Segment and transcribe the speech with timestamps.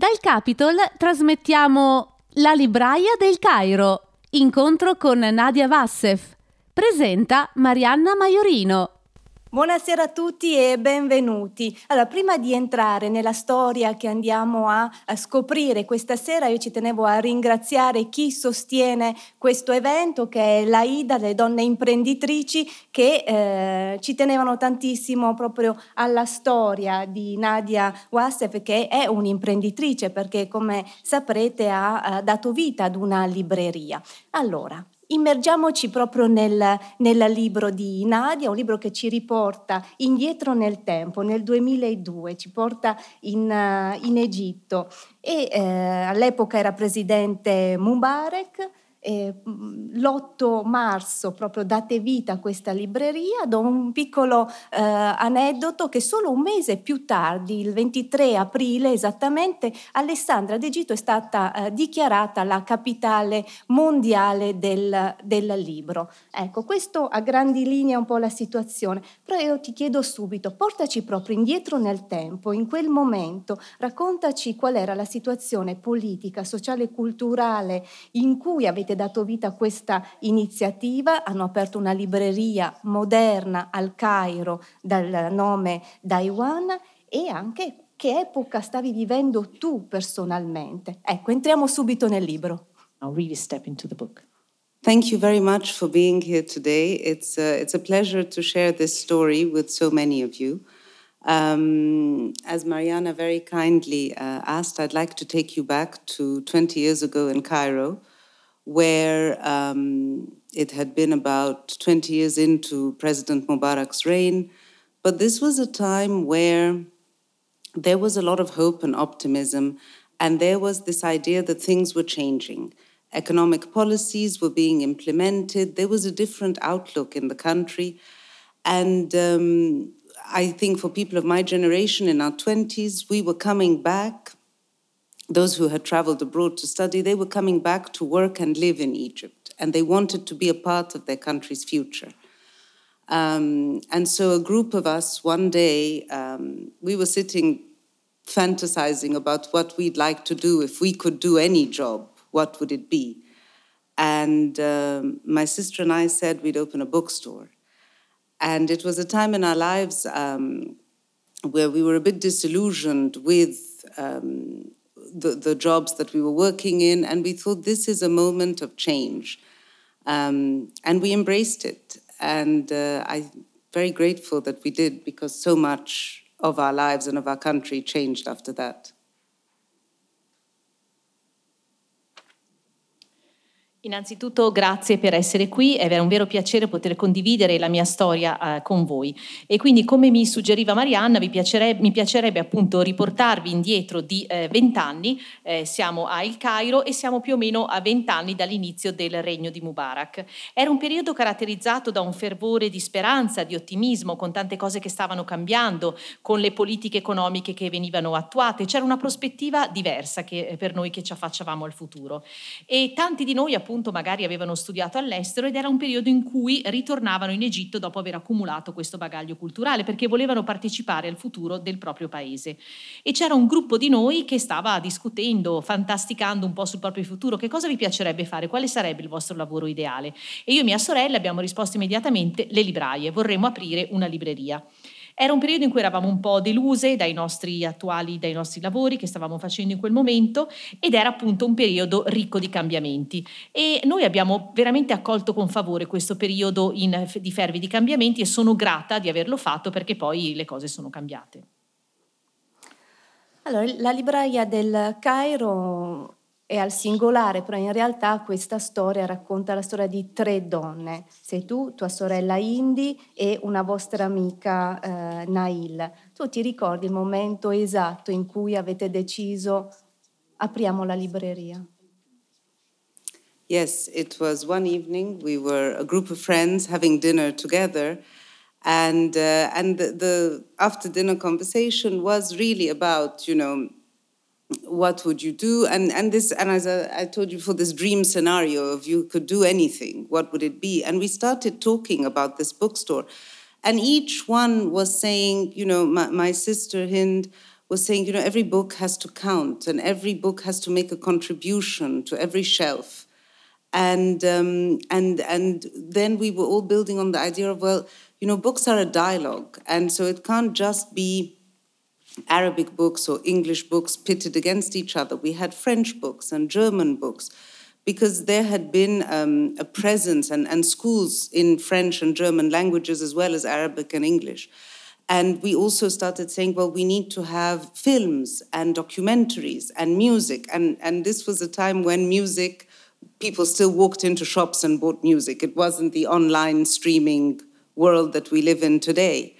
[0.00, 6.36] Dal Capitol trasmettiamo La libraia del Cairo, incontro con Nadia Vassef.
[6.72, 8.99] Presenta Marianna Maiorino.
[9.52, 11.76] Buonasera a tutti e benvenuti.
[11.88, 16.70] Allora, prima di entrare nella storia che andiamo a, a, scoprire questa sera, io ci
[16.70, 23.98] tenevo a ringraziare chi sostiene questo evento, che è l'AIDA, le donne imprenditrici, che eh,
[23.98, 31.68] ci tenevano tantissimo proprio alla storia di Nadia Wassef, che è un'imprenditrice, perché come saprete
[31.68, 34.00] ha, ha dato vita ad una libreria.
[34.30, 40.82] Allora, immergiamoci proprio nel, nel, libro di Nadia, un libro che ci riporta indietro nel
[40.82, 44.88] tempo, nel 2002, ci porta in, uh, in Egitto.
[45.20, 53.44] E eh, all'epoca era presidente Mubarak eh, l'8 marzo proprio date vita a questa libreria,
[53.46, 59.72] do un piccolo eh, aneddoto che solo un mese più tardi, il 23 aprile esattamente,
[59.92, 66.10] Alessandra d'Egitto è stata eh, dichiarata la capitale mondiale del, del, libro.
[66.30, 70.54] Ecco, questo a grandi linee è un po' la situazione, però io ti chiedo subito,
[70.54, 76.84] portaci proprio indietro nel tempo, in quel momento, raccontaci qual era la situazione politica, sociale
[76.84, 82.76] e culturale in cui avete avete dato vita a questa iniziativa, hanno aperto una libreria
[82.82, 86.68] moderna al Cairo dal nome Daiwan
[87.08, 91.00] e anche che epoca stavi vivendo tu personalmente.
[91.02, 92.68] Ecco, entriamo subito nel libro.
[93.02, 94.24] I'll really step into the book.
[94.82, 96.94] Thank you very much for being here today.
[96.94, 100.60] It's a, it's a pleasure to share this story with so many of you.
[101.26, 106.80] Um, as Mariana very kindly uh, asked, I'd like to take you back to 20
[106.80, 108.00] years ago in Cairo,
[108.64, 114.50] where um, it had been about 20 years into President Mubarak's reign.
[115.02, 116.84] But this was a time where
[117.74, 119.78] there was a lot of hope and optimism,
[120.18, 122.74] and there was this idea that things were changing.
[123.12, 127.98] Economic policies were being implemented, there was a different outlook in the country.
[128.64, 129.92] And um,
[130.26, 134.32] I think for people of my generation in our 20s, we were coming back
[135.30, 138.80] those who had traveled abroad to study, they were coming back to work and live
[138.80, 142.12] in Egypt, and they wanted to be a part of their country's future.
[143.08, 147.64] Um, and so, a group of us, one day, um, we were sitting
[148.26, 152.70] fantasizing about what we'd like to do if we could do any job, what would
[152.70, 153.22] it be?
[153.98, 157.50] And um, my sister and I said we'd open a bookstore.
[158.40, 160.76] And it was a time in our lives um,
[161.42, 164.70] where we were a bit disillusioned with um,
[165.14, 168.62] the, the jobs that we were working in, and we thought this is a moment
[168.62, 169.38] of change.
[170.06, 171.98] Um, and we embraced it.
[172.20, 177.18] And uh, I'm very grateful that we did because so much of our lives and
[177.18, 178.92] of our country changed after that.
[183.82, 188.60] Innanzitutto grazie per essere qui, è un vero piacere poter condividere la mia storia eh,
[188.60, 189.18] con voi.
[189.46, 195.18] E quindi come mi suggeriva Marianna, piacerebbe, mi piacerebbe appunto riportarvi indietro di eh, vent'anni,
[195.40, 199.48] eh, siamo a El Cairo e siamo più o meno a vent'anni dall'inizio del regno
[199.48, 200.26] di Mubarak.
[200.52, 204.90] Era un periodo caratterizzato da un fervore di speranza, di ottimismo, con tante cose che
[204.90, 210.56] stavano cambiando, con le politiche economiche che venivano attuate, c'era una prospettiva diversa che, eh,
[210.58, 212.22] per noi che ci affacciavamo al futuro.
[212.66, 216.24] E tanti di noi appunto appunto magari avevano studiato all'estero ed era un periodo in
[216.24, 221.56] cui ritornavano in Egitto dopo aver accumulato questo bagaglio culturale perché volevano partecipare al futuro
[221.56, 222.58] del proprio paese.
[223.04, 227.36] E c'era un gruppo di noi che stava discutendo, fantasticando un po' sul proprio futuro,
[227.36, 230.12] che cosa vi piacerebbe fare, quale sarebbe il vostro lavoro ideale.
[230.44, 234.60] E io e mia sorella abbiamo risposto immediatamente le libraie, vorremmo aprire una libreria.
[235.22, 238.96] Era un periodo in cui eravamo un po' deluse dai nostri attuali, dai nostri lavori
[238.96, 240.48] che stavamo facendo in quel momento
[240.78, 243.22] ed era appunto un periodo ricco di cambiamenti.
[243.52, 248.56] E noi abbiamo veramente accolto con favore questo periodo in, di fervidi cambiamenti e sono
[248.56, 251.42] grata di averlo fatto perché poi le cose sono cambiate.
[253.42, 256.19] Allora, la libraia del Cairo
[256.50, 261.04] è al singolare, però in realtà questa storia racconta la storia di tre donne.
[261.22, 265.92] Sei tu, tua sorella Indy e una vostra amica eh, Nail.
[266.12, 269.72] Tu ti ricordi il momento esatto in cui avete deciso
[270.38, 271.64] apriamo la libreria?
[273.46, 275.22] Yes, it was one evening.
[275.22, 278.02] We were a group of friends having dinner together.
[278.64, 283.70] And, uh, and the, the after dinner conversation was really about, you know,
[284.64, 285.66] what would you do?
[285.66, 289.04] And and this and as I, I, told you for this dream scenario of you
[289.04, 290.82] could do anything, what would it be?
[290.82, 293.06] And we started talking about this bookstore,
[293.62, 297.30] and each one was saying, you know, my, my sister Hind
[297.68, 300.90] was saying, you know, every book has to count and every book has to make
[300.90, 303.06] a contribution to every shelf.
[303.72, 307.88] And, um, and, and then we were all building on the idea of, well,
[308.20, 309.58] you know, books are a dialogue.
[309.66, 311.38] And so it can't just be
[312.28, 315.16] Arabic books or English books pitted against each other.
[315.16, 317.30] We had French books and German books
[317.84, 323.02] because there had been um, a presence and, and schools in French and German languages
[323.02, 324.48] as well as Arabic and English.
[325.08, 330.46] And we also started saying, well, we need to have films and documentaries and music.
[330.52, 332.68] And, and this was a time when music,
[333.18, 335.42] people still walked into shops and bought music.
[335.42, 337.40] It wasn't the online streaming
[337.74, 339.36] world that we live in today.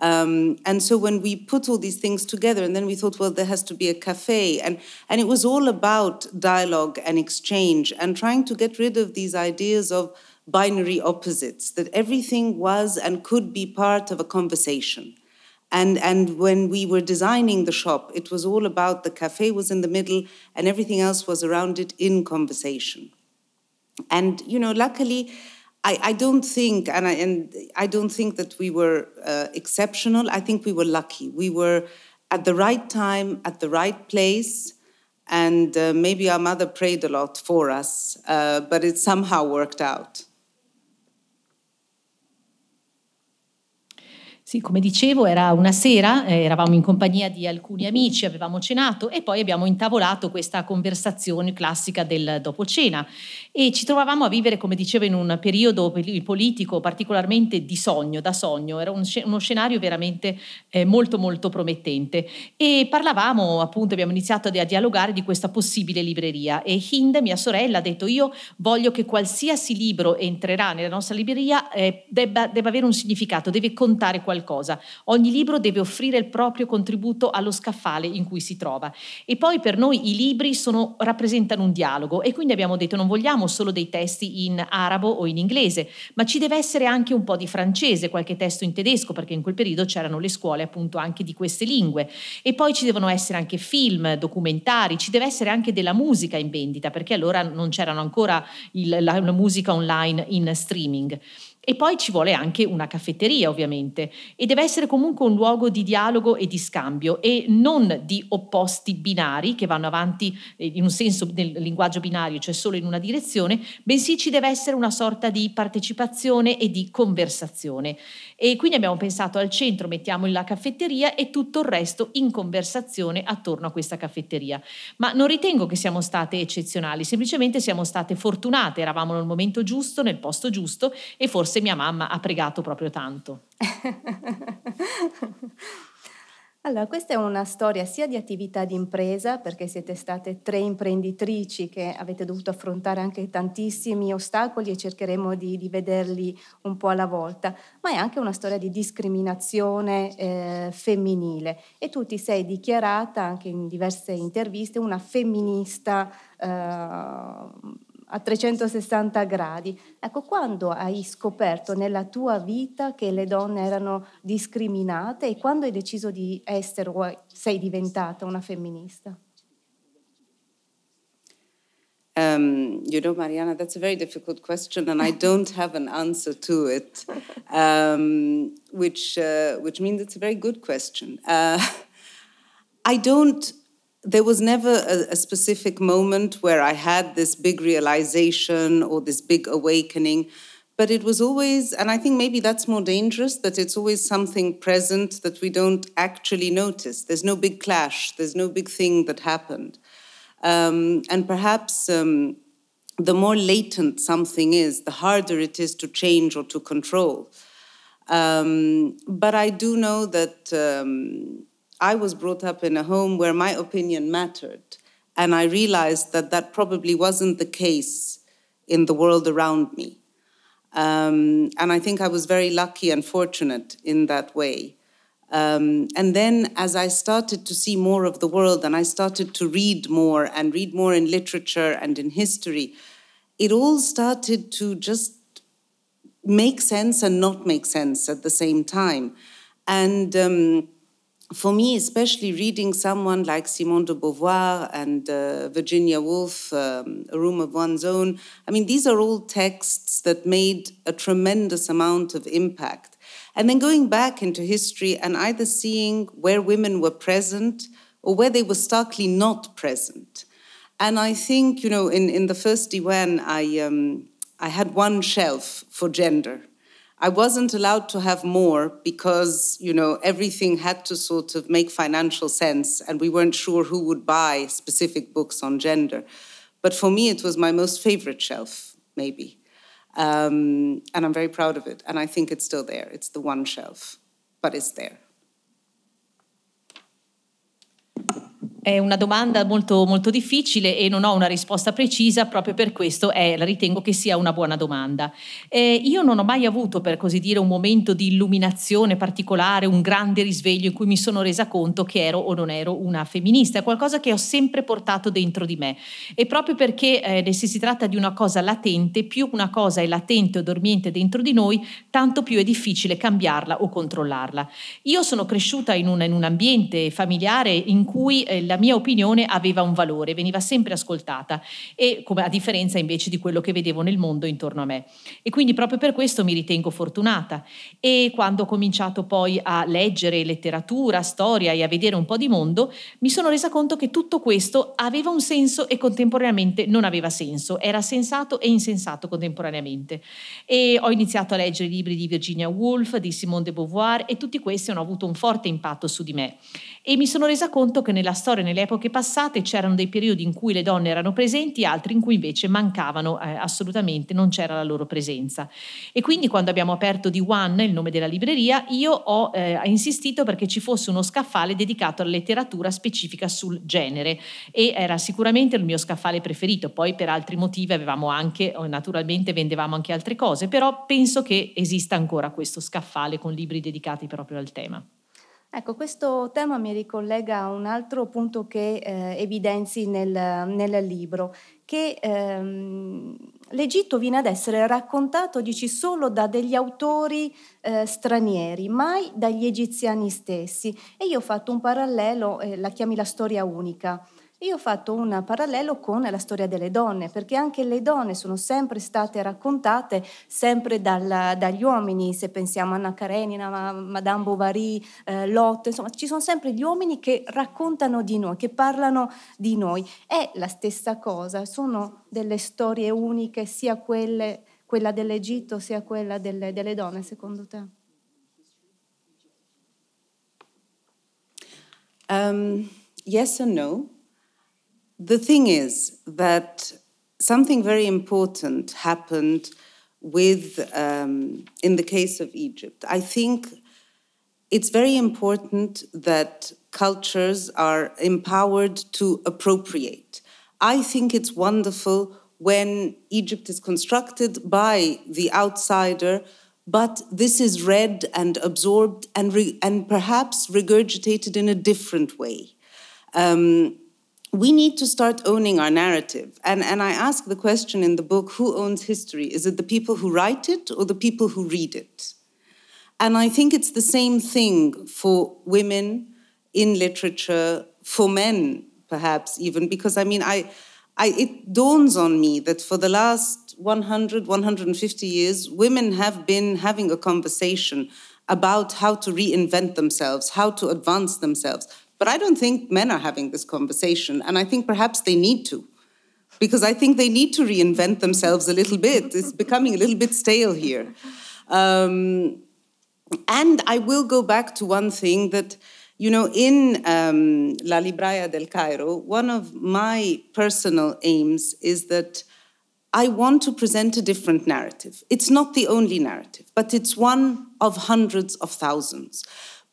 [0.00, 3.32] Um, and so when we put all these things together, and then we thought, well,
[3.32, 4.78] there has to be a cafe, and
[5.08, 9.34] and it was all about dialogue and exchange, and trying to get rid of these
[9.34, 10.16] ideas of
[10.46, 15.14] binary opposites, that everything was and could be part of a conversation.
[15.70, 19.70] And, and when we were designing the shop, it was all about the cafe was
[19.70, 20.22] in the middle
[20.54, 23.10] and everything else was around it in conversation.
[24.10, 25.30] And, you know, luckily,
[25.88, 30.28] I, I don't think, and I, and I don't think that we were uh, exceptional.
[30.30, 31.30] I think we were lucky.
[31.30, 31.86] We were
[32.30, 34.74] at the right time, at the right place,
[35.28, 39.80] and uh, maybe our mother prayed a lot for us, uh, but it somehow worked
[39.80, 40.24] out.
[44.48, 49.10] Sì, come dicevo, era una sera, eh, eravamo in compagnia di alcuni amici, avevamo cenato
[49.10, 53.06] e poi abbiamo intavolato questa conversazione classica del dopo cena.
[53.52, 55.92] E ci trovavamo a vivere, come dicevo, in un periodo
[56.24, 60.38] politico particolarmente di sogno, da sogno, era un, uno scenario veramente
[60.70, 62.26] eh, molto molto promettente.
[62.56, 66.62] E parlavamo appunto, abbiamo iniziato a dialogare di questa possibile libreria.
[66.62, 71.70] E Hind, mia sorella, ha detto io voglio che qualsiasi libro entrerà nella nostra libreria
[71.70, 74.80] eh, debba, debba avere un significato, deve contare qualcosa qualcosa.
[75.04, 78.92] Ogni libro deve offrire il proprio contributo allo scaffale in cui si trova.
[79.24, 83.06] E poi per noi i libri sono, rappresentano un dialogo e quindi abbiamo detto non
[83.06, 87.24] vogliamo solo dei testi in arabo o in inglese, ma ci deve essere anche un
[87.24, 90.98] po' di francese, qualche testo in tedesco, perché in quel periodo c'erano le scuole appunto
[90.98, 92.08] anche di queste lingue.
[92.42, 96.50] E poi ci devono essere anche film, documentari, ci deve essere anche della musica in
[96.50, 101.18] vendita, perché allora non c'erano ancora il, la, la musica online in streaming.
[101.68, 105.82] E poi ci vuole anche una caffetteria, ovviamente, e deve essere comunque un luogo di
[105.82, 110.88] dialogo e di scambio e non di opposti binari che vanno avanti eh, in un
[110.88, 115.28] senso nel linguaggio binario, cioè solo in una direzione, bensì ci deve essere una sorta
[115.28, 117.98] di partecipazione e di conversazione.
[118.40, 123.24] E quindi abbiamo pensato al centro mettiamo la caffetteria e tutto il resto in conversazione
[123.24, 124.62] attorno a questa caffetteria.
[124.98, 130.04] Ma non ritengo che siamo state eccezionali, semplicemente siamo state fortunate, eravamo nel momento giusto,
[130.04, 133.46] nel posto giusto e forse mia mamma ha pregato proprio tanto.
[136.62, 141.68] Allora, questa è una storia sia di attività di impresa, perché siete state tre imprenditrici
[141.68, 147.06] che avete dovuto affrontare anche tantissimi ostacoli e cercheremo di, di vederli un po' alla
[147.06, 151.58] volta, ma è anche una storia di discriminazione eh, femminile.
[151.78, 156.12] E tu ti sei dichiarata anche in diverse interviste una femminista.
[156.38, 159.78] Eh, a 360 gradi.
[159.98, 165.72] Ecco, quando hai scoperto nella tua vita che le donne erano discriminate e quando hai
[165.72, 169.16] deciso di essere o sei diventata una femminista?
[172.18, 176.34] Um, you know, Mariana, that's a very difficult question, and I don't have an answer
[176.34, 177.04] to it,
[177.52, 181.20] um, which uh, which means it's a very good question.
[181.24, 181.64] Uh,
[182.84, 183.52] I don't
[184.04, 189.20] there was never a, a, specific moment where I had this big realization or this
[189.20, 190.30] big awakening,
[190.76, 194.58] but it was always, and I think maybe that's more dangerous, that it's always something
[194.60, 197.02] present that we don't actually notice.
[197.02, 199.78] There's no big clash, there's no big thing that happened.
[200.44, 202.36] Um, and perhaps um,
[202.96, 207.32] the more latent something is, the harder it is to change or to control.
[208.06, 211.47] Um, but I do know that um,
[211.80, 214.76] I was brought up in a home where my opinion mattered.
[215.16, 218.20] And I realized that that probably wasn't the case
[218.66, 219.98] in the world around me.
[220.72, 224.76] Um, and I think I was very lucky and fortunate in that way.
[225.30, 229.34] Um, and then, as I started to see more of the world and I started
[229.34, 232.74] to read more and read more in literature and in history,
[233.38, 235.14] it all started to just
[236.24, 239.16] make sense and not make sense at the same time.
[239.66, 240.68] And um,
[241.32, 247.18] for me, especially reading someone like Simone de Beauvoir and uh, Virginia Woolf, um, A
[247.18, 252.14] Room of One's Own, I mean, these are all texts that made a tremendous amount
[252.14, 252.96] of impact.
[253.36, 257.64] And then going back into history and either seeing where women were present
[258.02, 260.24] or where they were starkly not present.
[260.80, 264.08] And I think, you know, in, in the first Diwan, I, um,
[264.40, 266.40] I had one shelf for gender.
[267.00, 271.70] I wasn't allowed to have more because, you know, everything had to sort of make
[271.70, 276.04] financial sense and we weren't sure who would buy specific books on gender.
[276.60, 279.38] But for me, it was my most favorite shelf, maybe.
[279.96, 281.84] Um, and I'm very proud of it.
[281.86, 282.88] And I think it's still there.
[282.92, 283.98] It's the one shelf,
[284.42, 284.98] but it's there.
[288.60, 293.12] È una domanda molto, molto difficile e non ho una risposta precisa, proprio per questo
[293.12, 295.12] è, la ritengo che sia una buona domanda.
[295.48, 299.80] Eh, io non ho mai avuto, per così dire, un momento di illuminazione particolare, un
[299.80, 303.60] grande risveglio in cui mi sono resa conto che ero o non ero una femminista,
[303.60, 305.76] è qualcosa che ho sempre portato dentro di me.
[306.16, 309.86] E proprio perché eh, se si tratta di una cosa latente, più una cosa è
[309.86, 314.48] latente o dormiente dentro di noi, tanto più è difficile cambiarla o controllarla.
[314.82, 319.26] Io sono cresciuta in un, in un ambiente familiare in cui eh, la mia opinione
[319.26, 321.40] aveva un valore, veniva sempre ascoltata,
[321.74, 324.86] e come, a differenza invece di quello che vedevo nel mondo intorno a me.
[325.22, 327.44] E quindi proprio per questo mi ritengo fortunata.
[327.78, 332.28] E quando ho cominciato poi a leggere letteratura, storia e a vedere un po' di
[332.28, 337.10] mondo, mi sono resa conto che tutto questo aveva un senso e contemporaneamente non aveva
[337.10, 340.00] senso, era sensato e insensato contemporaneamente.
[340.46, 344.38] E ho iniziato a leggere libri di Virginia Woolf, di Simone de Beauvoir e tutti
[344.38, 346.36] questi hanno avuto un forte impatto su di me.
[346.82, 350.32] E mi sono resa conto che nella storia, nelle epoche passate, c'erano dei periodi in
[350.32, 354.64] cui le donne erano presenti, altri in cui invece mancavano eh, assolutamente, non c'era la
[354.64, 355.48] loro presenza.
[355.92, 360.24] E quindi quando abbiamo aperto di One, il nome della libreria, io ho eh, insistito
[360.24, 364.18] perché ci fosse uno scaffale dedicato alla letteratura specifica sul genere
[364.50, 366.70] e era sicuramente il mio scaffale preferito.
[366.70, 371.96] Poi per altri motivi avevamo anche, naturalmente vendevamo anche altre cose, però penso che esista
[371.96, 374.84] ancora questo scaffale con libri dedicati proprio al tema.
[375.50, 381.34] Ecco, questo tema mi ricollega a un altro punto che eh, evidenzi nel, nel, libro,
[381.64, 383.16] che ehm,
[383.52, 390.10] l'Egitto viene ad essere raccontato, dici, solo da degli autori eh, stranieri, mai dagli egiziani
[390.10, 390.68] stessi.
[390.98, 394.06] E io ho fatto un parallelo, eh, la chiami la storia unica.
[394.42, 398.36] Io ho fatto un parallelo con la storia delle donne, perché anche le donne sono
[398.36, 405.26] sempre state raccontate sempre dal, dagli uomini, se pensiamo a Anna Karenina, Madame Bovary, eh,
[405.26, 409.84] Lotte, insomma ci sono sempre gli uomini che raccontano di noi, che parlano di noi.
[410.06, 416.52] È la stessa cosa, sono delle storie uniche, sia quelle, quella dell'Egitto sia quella delle,
[416.52, 417.66] delle donne, secondo te?
[422.08, 422.68] Um,
[423.02, 423.97] yes and no.
[424.98, 426.72] The thing is that
[427.20, 429.50] something very important happened
[430.00, 432.84] with, um, in the case of Egypt.
[432.88, 433.48] I think
[434.50, 440.20] it's very important that cultures are empowered to appropriate.
[440.60, 446.22] I think it's wonderful when Egypt is constructed by the outsider,
[446.66, 452.50] but this is read and absorbed and, and perhaps regurgitated in a different way.
[453.14, 453.76] Um,
[454.32, 456.38] we need to start owning our narrative.
[456.44, 459.26] And, and I ask the question in the book who owns history?
[459.26, 462.14] Is it the people who write it or the people who read it?
[463.00, 466.08] And I think it's the same thing for women
[466.52, 470.50] in literature, for men, perhaps even, because I mean, I,
[470.96, 476.56] I, it dawns on me that for the last 100, 150 years, women have been
[476.56, 477.88] having a conversation
[478.28, 481.66] about how to reinvent themselves, how to advance themselves,
[481.98, 485.44] but I don't think men are having this conversation, and I think perhaps they need
[485.46, 485.64] to.
[486.38, 489.14] Because I think they need to reinvent themselves a little bit.
[489.14, 490.94] It's becoming a little bit stale here.
[491.48, 492.42] Um,
[493.26, 495.56] and I will go back to one thing that,
[495.96, 502.22] you know, in um, La Libraia del Cairo, one of my personal aims is that
[502.92, 505.02] I want to present a different narrative.
[505.10, 509.24] It's not the only narrative, but it's one of hundreds of thousands.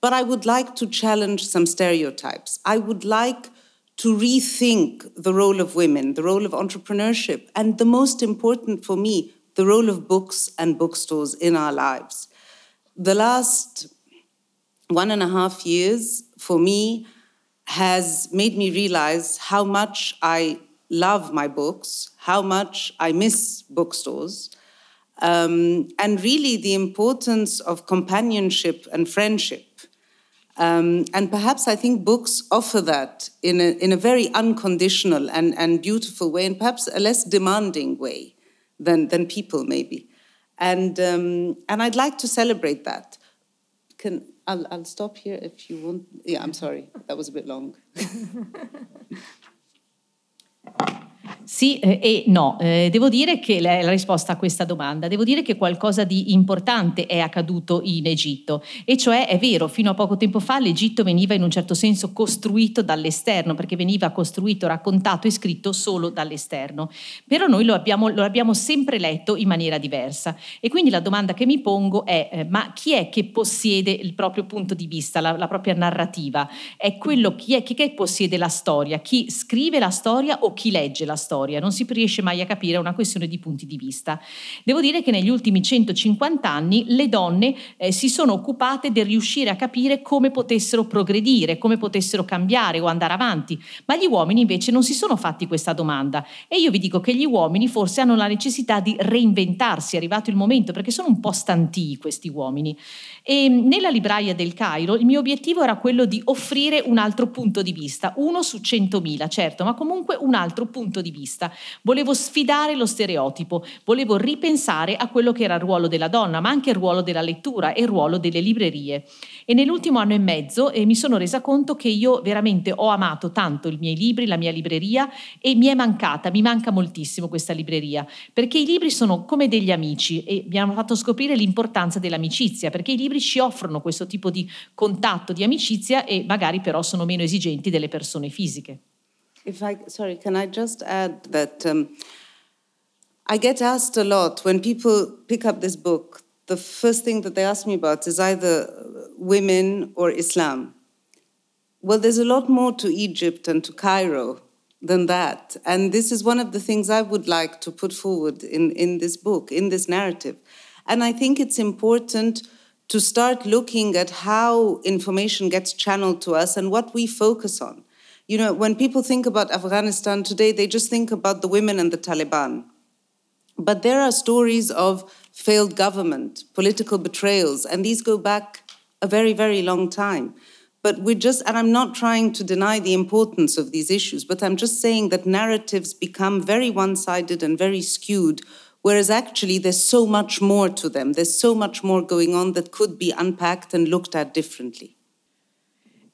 [0.05, 2.59] But I would like to challenge some stereotypes.
[2.63, 3.49] I would like
[3.97, 8.95] to rethink the role of women, the role of entrepreneurship, and the most important for
[8.95, 12.27] me, the role of books and bookstores in our lives.
[12.95, 13.87] The last
[14.89, 17.07] one and a half years for me
[17.65, 20.59] has made me realize how much I
[20.91, 24.51] love my books, how much I miss bookstores,
[25.23, 29.74] um, and really the importance of companionship and friendship
[30.57, 35.57] um, and perhaps I think books offer that in a, in a very unconditional and,
[35.57, 38.35] and beautiful way, and perhaps a less demanding way
[38.79, 40.09] than, than people, maybe.
[40.57, 43.17] And, um, and I'd like to celebrate that.
[43.97, 46.05] can I'll, I'll stop here if you want.
[46.23, 47.75] Yeah, I'm sorry, that was a bit long.
[51.45, 55.23] Sì eh, e no, eh, devo dire che la, la, risposta a questa domanda, devo
[55.23, 58.63] dire che qualcosa di importante è accaduto in Egitto.
[58.83, 62.13] E cioè è vero, fino a poco tempo fa l'Egitto veniva in un certo senso
[62.13, 66.89] costruito dall'esterno perché veniva costruito, raccontato e scritto solo dall'esterno,
[67.27, 70.35] però noi lo abbiamo, lo abbiamo sempre letto in maniera diversa.
[70.59, 74.15] E quindi la domanda che mi pongo è eh, ma chi è che possiede il
[74.15, 76.49] proprio punto di vista, la, la propria narrativa?
[76.75, 80.71] È quello chi è, chi che possiede la storia, chi scrive la storia o chi
[80.71, 81.33] legge la storia?
[81.35, 84.19] Storia, non si riesce mai a capire, è una questione di punti di vista.
[84.63, 89.49] Devo dire che negli ultimi 150 anni le donne eh, si sono occupate del riuscire
[89.49, 94.71] a capire come potessero progredire, come potessero cambiare o andare avanti, ma gli uomini invece
[94.71, 98.15] non si sono fatti questa domanda e io vi dico che gli uomini forse hanno
[98.15, 102.77] la necessità di reinventarsi, è arrivato il momento perché sono un po' stantii questi uomini.
[103.27, 107.61] E nella libraia del Cairo il mio obiettivo era quello di offrire un altro punto
[107.61, 111.51] di vista, uno su 100.000, certo, ma comunque un altro punto di vista vista.
[111.81, 116.49] Volevo sfidare lo stereotipo, volevo ripensare a quello che era il ruolo della donna, ma
[116.49, 119.05] anche il ruolo della lettura e il ruolo delle librerie.
[119.43, 123.31] E nell'ultimo anno e mezzo eh, mi sono resa conto che io veramente ho amato
[123.31, 127.53] tanto i miei libri, la mia libreria e mi è mancata, mi manca moltissimo questa
[127.53, 132.69] libreria, perché i libri sono come degli amici e mi hanno fatto scoprire l'importanza dell'amicizia,
[132.69, 137.05] perché i libri ci offrono questo tipo di contatto, di amicizia e magari però sono
[137.05, 138.79] meno esigenti delle persone fisiche.
[139.43, 141.89] If I, sorry, can I just add that um,
[143.27, 147.35] I get asked a lot when people pick up this book, the first thing that
[147.35, 148.67] they ask me about is either
[149.17, 150.73] women or Islam.
[151.81, 154.41] Well, there's a lot more to Egypt and to Cairo
[154.81, 155.57] than that.
[155.65, 158.99] And this is one of the things I would like to put forward in, in
[158.99, 160.37] this book, in this narrative.
[160.87, 162.43] And I think it's important
[162.87, 167.83] to start looking at how information gets channeled to us and what we focus on.
[168.27, 171.91] You know, when people think about Afghanistan today, they just think about the women and
[171.91, 172.65] the Taliban.
[173.57, 178.63] But there are stories of failed government, political betrayals, and these go back
[179.01, 180.33] a very, very long time.
[180.81, 184.43] But we're just, and I'm not trying to deny the importance of these issues, but
[184.43, 188.41] I'm just saying that narratives become very one sided and very skewed,
[188.85, 191.13] whereas actually there's so much more to them.
[191.13, 194.94] There's so much more going on that could be unpacked and looked at differently.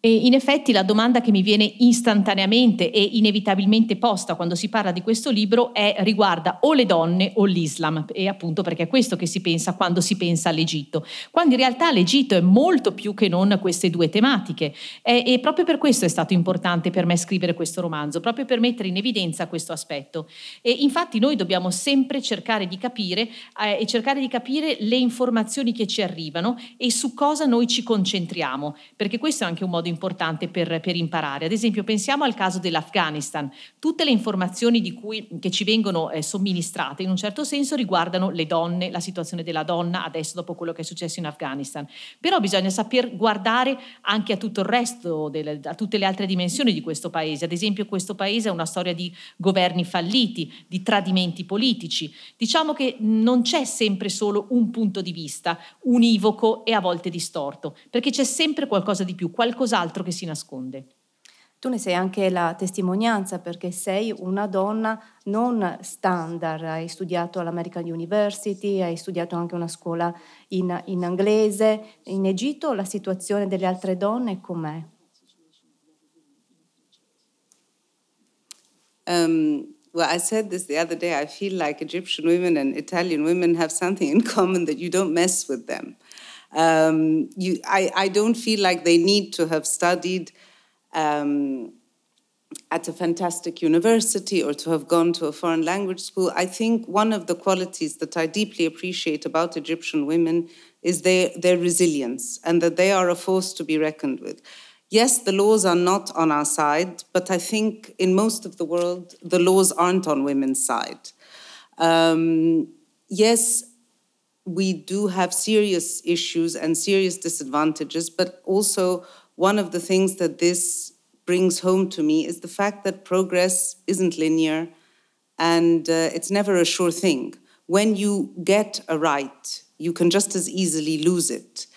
[0.03, 4.91] E in effetti la domanda che mi viene istantaneamente e inevitabilmente posta quando si parla
[4.91, 9.15] di questo libro è riguarda o le donne o l'Islam, e appunto perché è questo
[9.15, 13.27] che si pensa quando si pensa all'Egitto, quando in realtà l'Egitto è molto più che
[13.27, 14.73] non queste due tematiche.
[15.03, 18.59] E, e proprio per questo è stato importante per me scrivere questo romanzo, proprio per
[18.59, 20.27] mettere in evidenza questo aspetto.
[20.63, 23.29] E infatti noi dobbiamo sempre cercare di capire
[23.63, 27.83] eh, e cercare di capire le informazioni che ci arrivano e su cosa noi ci
[27.83, 31.45] concentriamo, perché questo è anche un modo importante per, per, imparare.
[31.45, 33.51] Ad esempio, pensiamo al caso dell'Afghanistan.
[33.77, 38.45] Tutte le informazioni cui, che ci vengono eh, somministrate in un certo senso riguardano le
[38.47, 41.87] donne, la situazione della donna adesso dopo quello che è successo in Afghanistan.
[42.19, 46.73] Però bisogna saper guardare anche a tutto il resto, delle, a tutte le altre dimensioni
[46.73, 47.45] di questo paese.
[47.45, 52.13] Ad esempio, questo paese è una storia di governi falliti, di tradimenti politici.
[52.37, 57.75] Diciamo che non c'è sempre solo un punto di vista univoco e a volte distorto,
[57.89, 60.85] perché c'è sempre qualcosa di più, qualcos'altro altro che si nasconde.
[61.61, 67.83] Tu ne sei anche la testimonianza perché sei una donna non standard, hai studiato all'American
[67.83, 70.11] University, hai studiato anche una scuola
[70.47, 71.99] in, in inglese.
[72.05, 74.83] In Egitto la situazione delle altre donne com'è?
[79.05, 81.13] Um, well, I said this the other day.
[81.13, 85.13] I feel like Egyptian women and Italian women have something in common that you don't
[85.13, 85.95] mess with them.
[86.53, 90.33] Um, you, I, I, don't feel like they need to have studied
[90.93, 91.71] um,
[92.69, 96.31] at a fantastic university or to have gone to a foreign language school.
[96.35, 100.49] I think one of the qualities that I deeply appreciate about Egyptian women
[100.81, 104.41] is their, their resilience and that they are a force to be reckoned with.
[104.89, 108.65] Yes, the laws are not on our side, but I think in most of the
[108.65, 111.11] world, the laws aren't on women's side.
[111.77, 112.67] Um,
[113.07, 113.63] yes,
[114.55, 120.39] we do have serious issues and serious disadvantages, but also one of the things that
[120.39, 120.93] this
[121.25, 124.67] brings home to me is the fact that progress isn't linear
[125.37, 127.33] and uh, it's never a sure thing.
[127.65, 131.67] When you get a right, you can just as easily lose it.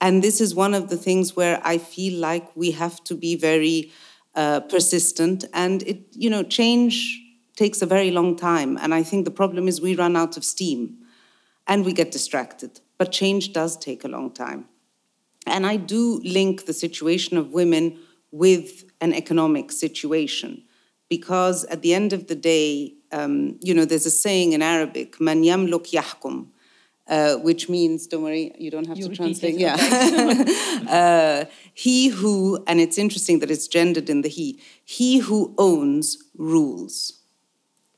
[0.00, 3.36] And this is one of the things where I feel like we have to be
[3.36, 3.92] very
[4.34, 5.44] uh, persistent.
[5.52, 7.20] And it, you know, change
[7.56, 8.78] takes a very long time.
[8.78, 11.00] And I think the problem is we run out of steam
[11.70, 12.80] and we get distracted.
[12.98, 14.66] But change does take a long time.
[15.46, 17.98] And I do link the situation of women
[18.30, 20.64] with an economic situation
[21.08, 25.20] because at the end of the day, um, you know, there's a saying in Arabic,
[25.20, 26.48] man yamluk yahkum,
[27.08, 29.58] uh, which means, don't worry, you don't have you to translate.
[29.58, 29.76] Yeah.
[30.90, 36.18] Uh, he who, and it's interesting that it's gendered in the he, he who owns
[36.36, 37.19] rules.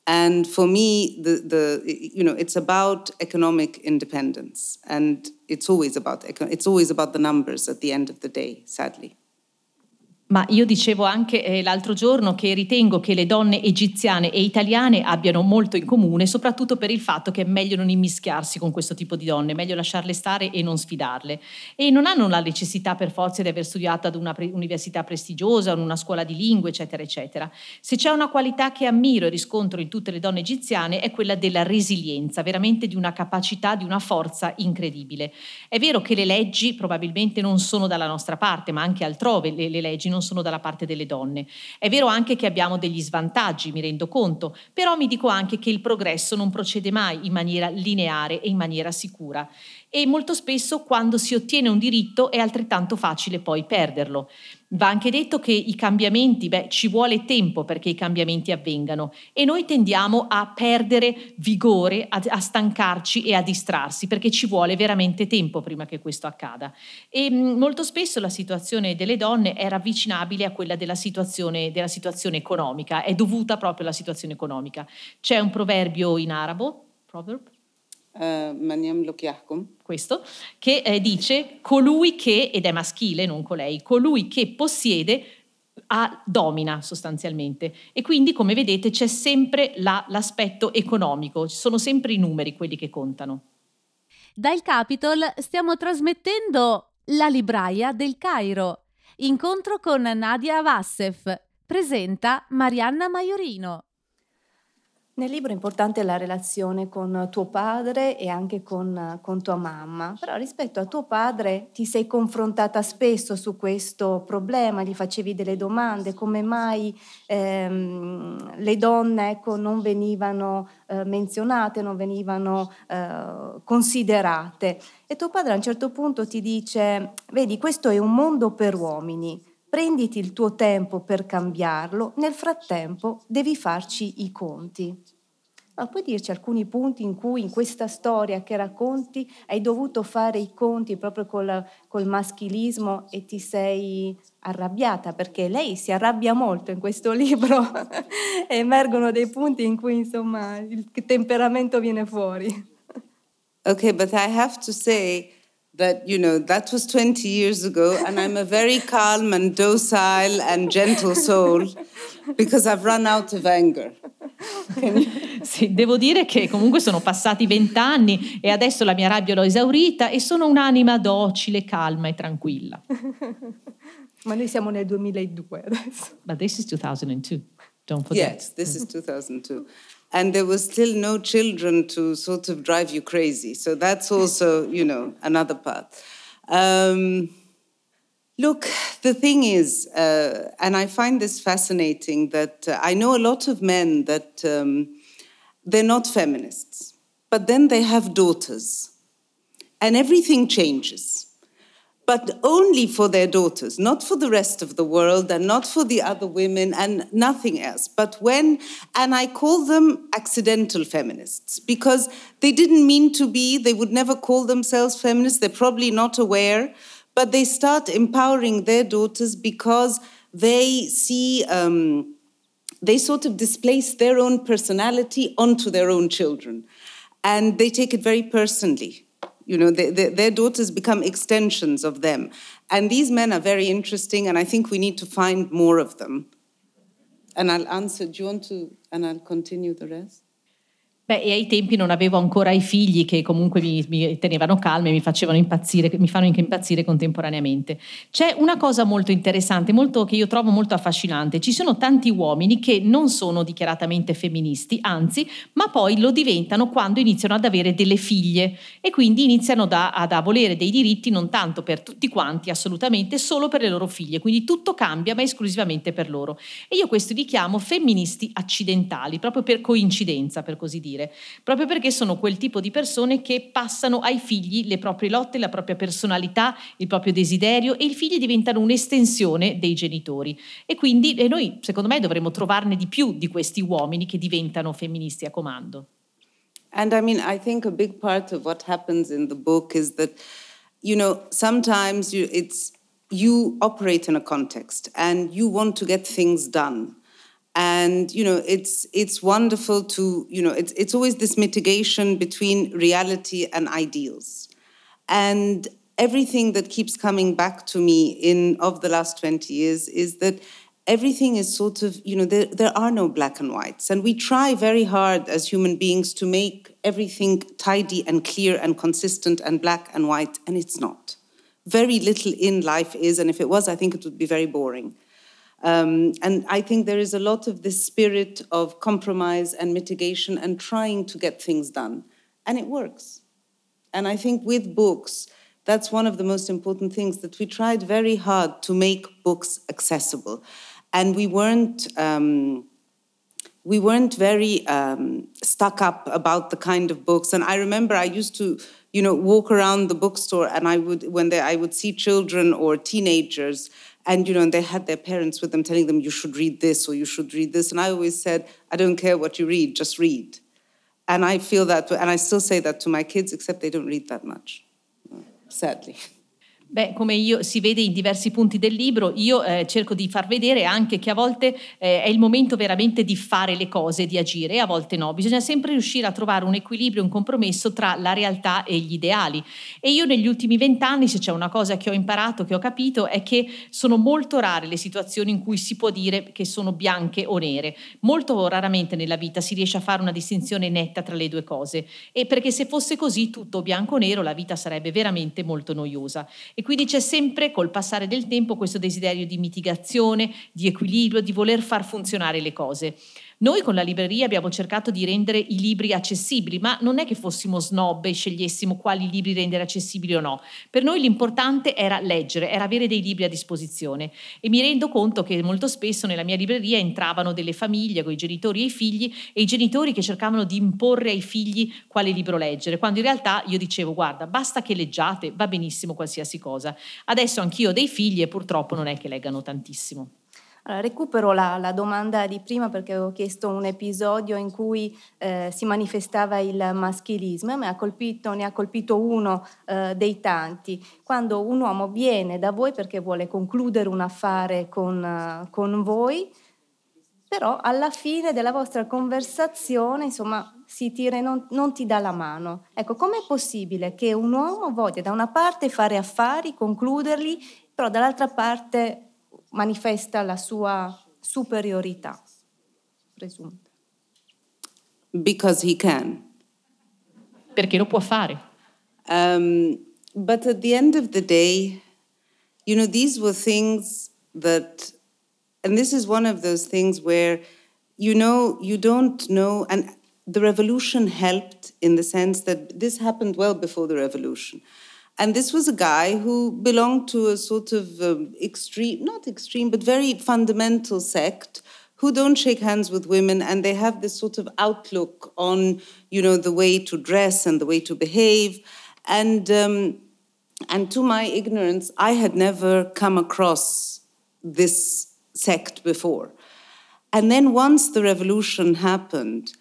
[0.07, 6.25] And for me, the, the you know, it's about economic independence, and it's always about
[6.25, 9.17] it's always about the numbers at the end of the day, sadly.
[10.33, 15.03] Ma io dicevo anche eh, l'altro giorno che ritengo che le donne egiziane e italiane
[15.03, 18.95] abbiano molto in comune, soprattutto per il fatto che è meglio non immischiarsi con questo
[18.95, 21.39] tipo di donne, meglio lasciarle stare e non sfidarle.
[21.77, 25.73] E non hanno la necessità per forza di aver studiato ad una pre- università prestigiosa
[25.73, 27.51] in una scuola di lingue, eccetera, eccetera.
[27.83, 31.35] Se c'è una qualità che ammiro e riscontro in tutte le donne egiziane è quella
[31.35, 35.31] della resilienza, veramente di una capacità, di una forza incredibile.
[35.69, 39.69] È vero che le leggi probabilmente non sono dalla nostra parte, ma anche altrove le,
[39.69, 41.47] le leggi non sono dalla parte delle donne.
[41.79, 45.69] È vero anche che abbiamo degli svantaggi, mi rendo conto, però mi dico anche che
[45.69, 49.49] il progresso non procede mai in maniera lineare e in maniera sicura
[49.95, 54.31] e molto spesso quando si ottiene un diritto è altrettanto facile poi perderlo.
[54.75, 59.45] Va anche detto che i cambiamenti, beh, ci vuole tempo perché i cambiamenti avvengano e
[59.45, 65.27] noi tendiamo a perdere vigore, a, a stancarci e a distrarsi perché ci vuole veramente
[65.27, 66.73] tempo prima che questo accada.
[67.11, 71.89] E mh, molto spesso la situazione delle donne è ravvicinabile a quella della situazione, della
[71.89, 74.87] situazione economica, è dovuta proprio alla situazione economica.
[75.21, 77.43] C'è un proverbio in arabo, proverb,
[79.83, 80.23] questo,
[80.59, 85.25] che eh, dice colui che, ed è maschile, non colei, colui che possiede
[85.89, 92.13] a, domina sostanzialmente e quindi come vedete c'è sempre la, l'aspetto economico, ci sono sempre
[92.13, 93.43] i numeri quelli che contano.
[94.35, 98.85] Dal Capitol stiamo trasmettendo La libraia del Cairo,
[99.17, 103.85] incontro con Nadia Vassef, presenta Marianna Maiorino.
[105.15, 110.17] Nel libro è importante la relazione con tuo padre e anche con, con, tua mamma,
[110.19, 115.59] però rispetto a tuo padre ti sei confrontata spesso su questo problema, gli facevi delle
[115.59, 124.81] domande, come mai ehm, le donne ecco, non venivano eh, menzionate, non venivano eh, considerate.
[125.07, 128.75] E tuo padre a un certo punto ti dice, vedi, questo è un mondo per
[128.75, 134.95] uomini prenditi il tuo tempo per cambiarlo, nel frattempo devi farci i conti.
[135.77, 140.39] Ma puoi dirci alcuni punti in cui in questa storia che racconti hai dovuto fare
[140.39, 145.15] i conti proprio col, col maschilismo e ti sei arrabbiata?
[145.15, 147.63] Perché lei si arrabbia molto in questo libro
[148.49, 152.71] emergono dei punti in cui insomma il temperamento viene fuori.
[153.65, 155.41] Ok, but I have to say
[155.77, 160.41] that you know that was 20 years ago and i'm a very calm and docile
[160.43, 161.67] and gentle soul
[162.37, 163.93] because i've run out of anger
[165.43, 170.09] sì, devo dire che comunque sono passati vent'anni e adesso la mia rabbia l'ho esaurita
[170.09, 172.83] e sono un'anima docile, calma e tranquilla.
[174.25, 176.19] Ma noi siamo nel 2002 adesso.
[176.23, 177.41] But this is 2002,
[177.85, 178.35] don't forget.
[178.35, 179.67] Yes, this is 2002.
[180.13, 183.55] And there was still no children to sort of drive you crazy.
[183.55, 185.87] So that's also, you know, another part.
[186.49, 187.31] Um,
[188.39, 188.69] look,
[189.03, 193.49] the thing is, uh, and I find this fascinating that uh, I know a lot
[193.49, 194.95] of men that um,
[195.65, 196.95] they're not feminists,
[197.31, 198.91] but then they have daughters,
[199.81, 201.32] and everything changes
[202.07, 205.85] but only for their daughters, not for the rest of the world and not for
[205.85, 207.87] the other women and nothing else.
[207.89, 208.59] But when,
[208.95, 212.09] and I call them accidental feminists because
[212.41, 216.75] they didn't mean to be, they would never call themselves feminists, they're probably not aware,
[217.15, 220.01] but they start empowering their daughters because
[220.35, 221.45] they see.
[221.45, 222.17] Um,
[222.83, 226.65] they sort of displace their own personality onto their own children.
[227.23, 229.07] And they take it very personally.
[229.47, 232.31] You know, they, they, their daughters become extensions of them.
[232.71, 235.99] And these men are very interesting, and I think we need to find more of
[235.99, 236.27] them.
[237.35, 240.22] And I'll answer, do you want to, and I'll continue the rest?
[241.13, 244.89] Beh, e ai tempi non avevo ancora i figli che comunque mi, mi tenevano calma
[244.89, 247.79] e mi facevano impazzire, mi fanno anche impazzire contemporaneamente.
[248.11, 251.39] C'è una cosa molto interessante, molto, che io trovo molto affascinante.
[251.39, 256.99] Ci sono tanti uomini che non sono dichiaratamente femministi, anzi, ma poi lo diventano quando
[256.99, 261.63] iniziano ad avere delle figlie e quindi iniziano da, ad, volere dei diritti non tanto
[261.63, 264.19] per tutti quanti, assolutamente, solo per le loro figlie.
[264.19, 266.39] Quindi tutto cambia, ma esclusivamente per loro.
[266.69, 271.13] E io questo li chiamo femministi accidentali, proprio per coincidenza, per così dire dire,
[271.43, 275.49] proprio perché sono quel tipo di persone che passano ai figli le proprie lotte, la
[275.49, 280.39] propria personalità, il proprio desiderio e i figli diventano un'estensione dei genitori.
[280.67, 284.73] E quindi e noi, secondo me, dovremmo trovarne di più di questi uomini che diventano
[284.73, 285.87] femministi a comando.
[286.75, 289.95] And I mean, I think a big part of what happens in the book is
[289.97, 290.11] that,
[290.81, 292.73] you know, sometimes you, it's
[293.11, 296.97] you operate in a context and you want to get things done
[297.55, 302.71] and you know it's it's wonderful to you know it's it's always this mitigation between
[302.73, 304.49] reality and ideals.
[305.09, 310.19] And everything that keeps coming back to me in of the last 20 years is
[310.19, 310.41] that
[310.87, 313.91] everything is sort of you know there, there are no black and whites.
[313.91, 318.79] And we try very hard as human beings to make everything tidy and clear and
[318.79, 321.17] consistent and black and white and it's not.
[321.67, 324.47] Very little in life is, and if it was, I think it would be very
[324.47, 324.97] boring.
[325.63, 330.37] Um, and I think there is a lot of this spirit of compromise and mitigation
[330.37, 332.05] and trying to get things done.
[332.47, 333.21] And it works.
[333.95, 335.29] And I think with books,
[335.65, 339.61] that's one of the most important things that we tried very hard to make books
[339.69, 340.43] accessible.
[340.93, 341.87] And we weren't.
[341.99, 342.69] Um,
[343.65, 347.33] we weren't very um, stuck up about the kind of books.
[347.33, 348.59] And I remember I used to
[348.93, 352.53] you know, walk around the bookstore and I would, when they, I would see children
[352.53, 353.71] or teenagers
[354.07, 356.61] and, you know, and they had their parents with them telling them, you should read
[356.61, 357.71] this or you should read this.
[357.71, 360.39] And I always said, I don't care what you read, just read.
[361.09, 363.87] And I feel that, and I still say that to my kids, except they don't
[363.87, 364.65] read that much,
[365.49, 365.97] sadly.
[366.73, 370.27] Beh, come io, si vede in diversi punti del libro, io eh, cerco di far
[370.27, 374.17] vedere anche che a volte eh, è il momento veramente di fare le cose, di
[374.17, 375.13] agire, e a volte no.
[375.13, 379.45] Bisogna sempre riuscire a trovare un equilibrio, un compromesso tra la realtà e gli ideali.
[379.81, 383.07] E io negli ultimi vent'anni, se c'è una cosa che ho imparato, che ho capito,
[383.07, 387.27] è che sono molto rare le situazioni in cui si può dire che sono bianche
[387.27, 387.77] o nere.
[388.01, 391.87] Molto raramente nella vita si riesce a fare una distinzione netta tra le due cose.
[392.13, 396.27] E perché se fosse così, tutto bianco o nero, la vita sarebbe veramente molto noiosa.
[396.55, 401.21] E e quindi c'è sempre col passare del tempo questo desiderio di mitigazione, di equilibrio,
[401.21, 402.95] di voler far funzionare le cose.
[403.43, 407.17] Noi con la libreria abbiamo cercato di rendere i libri accessibili, ma non è che
[407.17, 410.41] fossimo snob e scegliessimo quali libri rendere accessibili o no.
[410.71, 414.13] Per noi l'importante era leggere, era avere dei libri a disposizione.
[414.39, 418.17] E mi rendo conto che molto spesso nella mia libreria entravano delle famiglie con i
[418.17, 422.37] genitori e i figli e i genitori che cercavano di imporre ai figli quale libro
[422.37, 426.77] leggere, quando in realtà io dicevo guarda, basta che leggiate, va benissimo qualsiasi cosa.
[427.07, 430.22] Adesso anch'io ho dei figli e purtroppo non è che leggano tantissimo.
[430.65, 435.51] Allora, recupero la, la, domanda di prima perché avevo chiesto un episodio in cui eh,
[435.53, 440.81] si manifestava il maschilismo e ha colpito, ne ha colpito uno eh, dei tanti.
[441.03, 446.31] Quando un uomo viene da voi perché vuole concludere un affare con, uh, con voi,
[447.27, 452.13] però alla fine della vostra conversazione, insomma, si tira e non, non ti dà la
[452.13, 452.67] mano.
[452.73, 457.39] Ecco, com'è possibile che un uomo voglia da una parte fare affari, concluderli,
[457.75, 459.12] però dall'altra parte
[459.53, 462.23] manifesta la sua superiorità
[463.15, 463.71] presunta.
[465.11, 466.23] Because he can.
[467.55, 468.51] Perché lo può fare.
[469.09, 469.79] Um,
[470.15, 471.83] but at the end of the day,
[472.65, 474.93] you know, these were things that,
[475.63, 477.41] and this is one of those things where,
[477.97, 479.91] you know, you don't know, and
[480.27, 484.63] the revolution helped in the sense that this happened well before the revolution.
[485.19, 489.71] And this was a guy who belonged to a sort of um, extreme, not extreme,
[489.71, 491.63] but very fundamental sect
[491.97, 496.21] who don't shake hands with women and they have this sort of outlook on, you
[496.21, 498.59] know, the way to dress and the way to behave.
[499.07, 499.99] And, um,
[500.69, 504.01] and to my ignorance, I had never come across
[504.43, 506.33] this sect before.
[507.13, 509.53] And then once the revolution happened,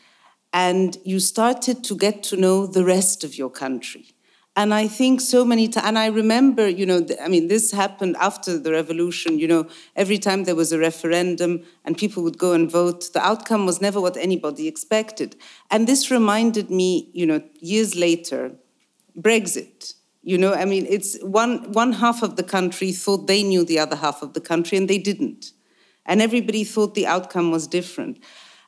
[0.53, 4.15] and you started to get to know the rest of your country
[4.57, 8.17] and I think so many times, and I remember, you know, I mean, this happened
[8.19, 12.51] after the revolution, you know, every time there was a referendum and people would go
[12.51, 15.37] and vote, the outcome was never what anybody expected.
[15.69, 18.51] And this reminded me, you know, years later,
[19.17, 19.93] Brexit.
[20.23, 23.79] You know, I mean, it's one, one half of the country thought they knew the
[23.79, 25.51] other half of the country and they didn't.
[26.05, 28.19] And everybody thought the outcome was different.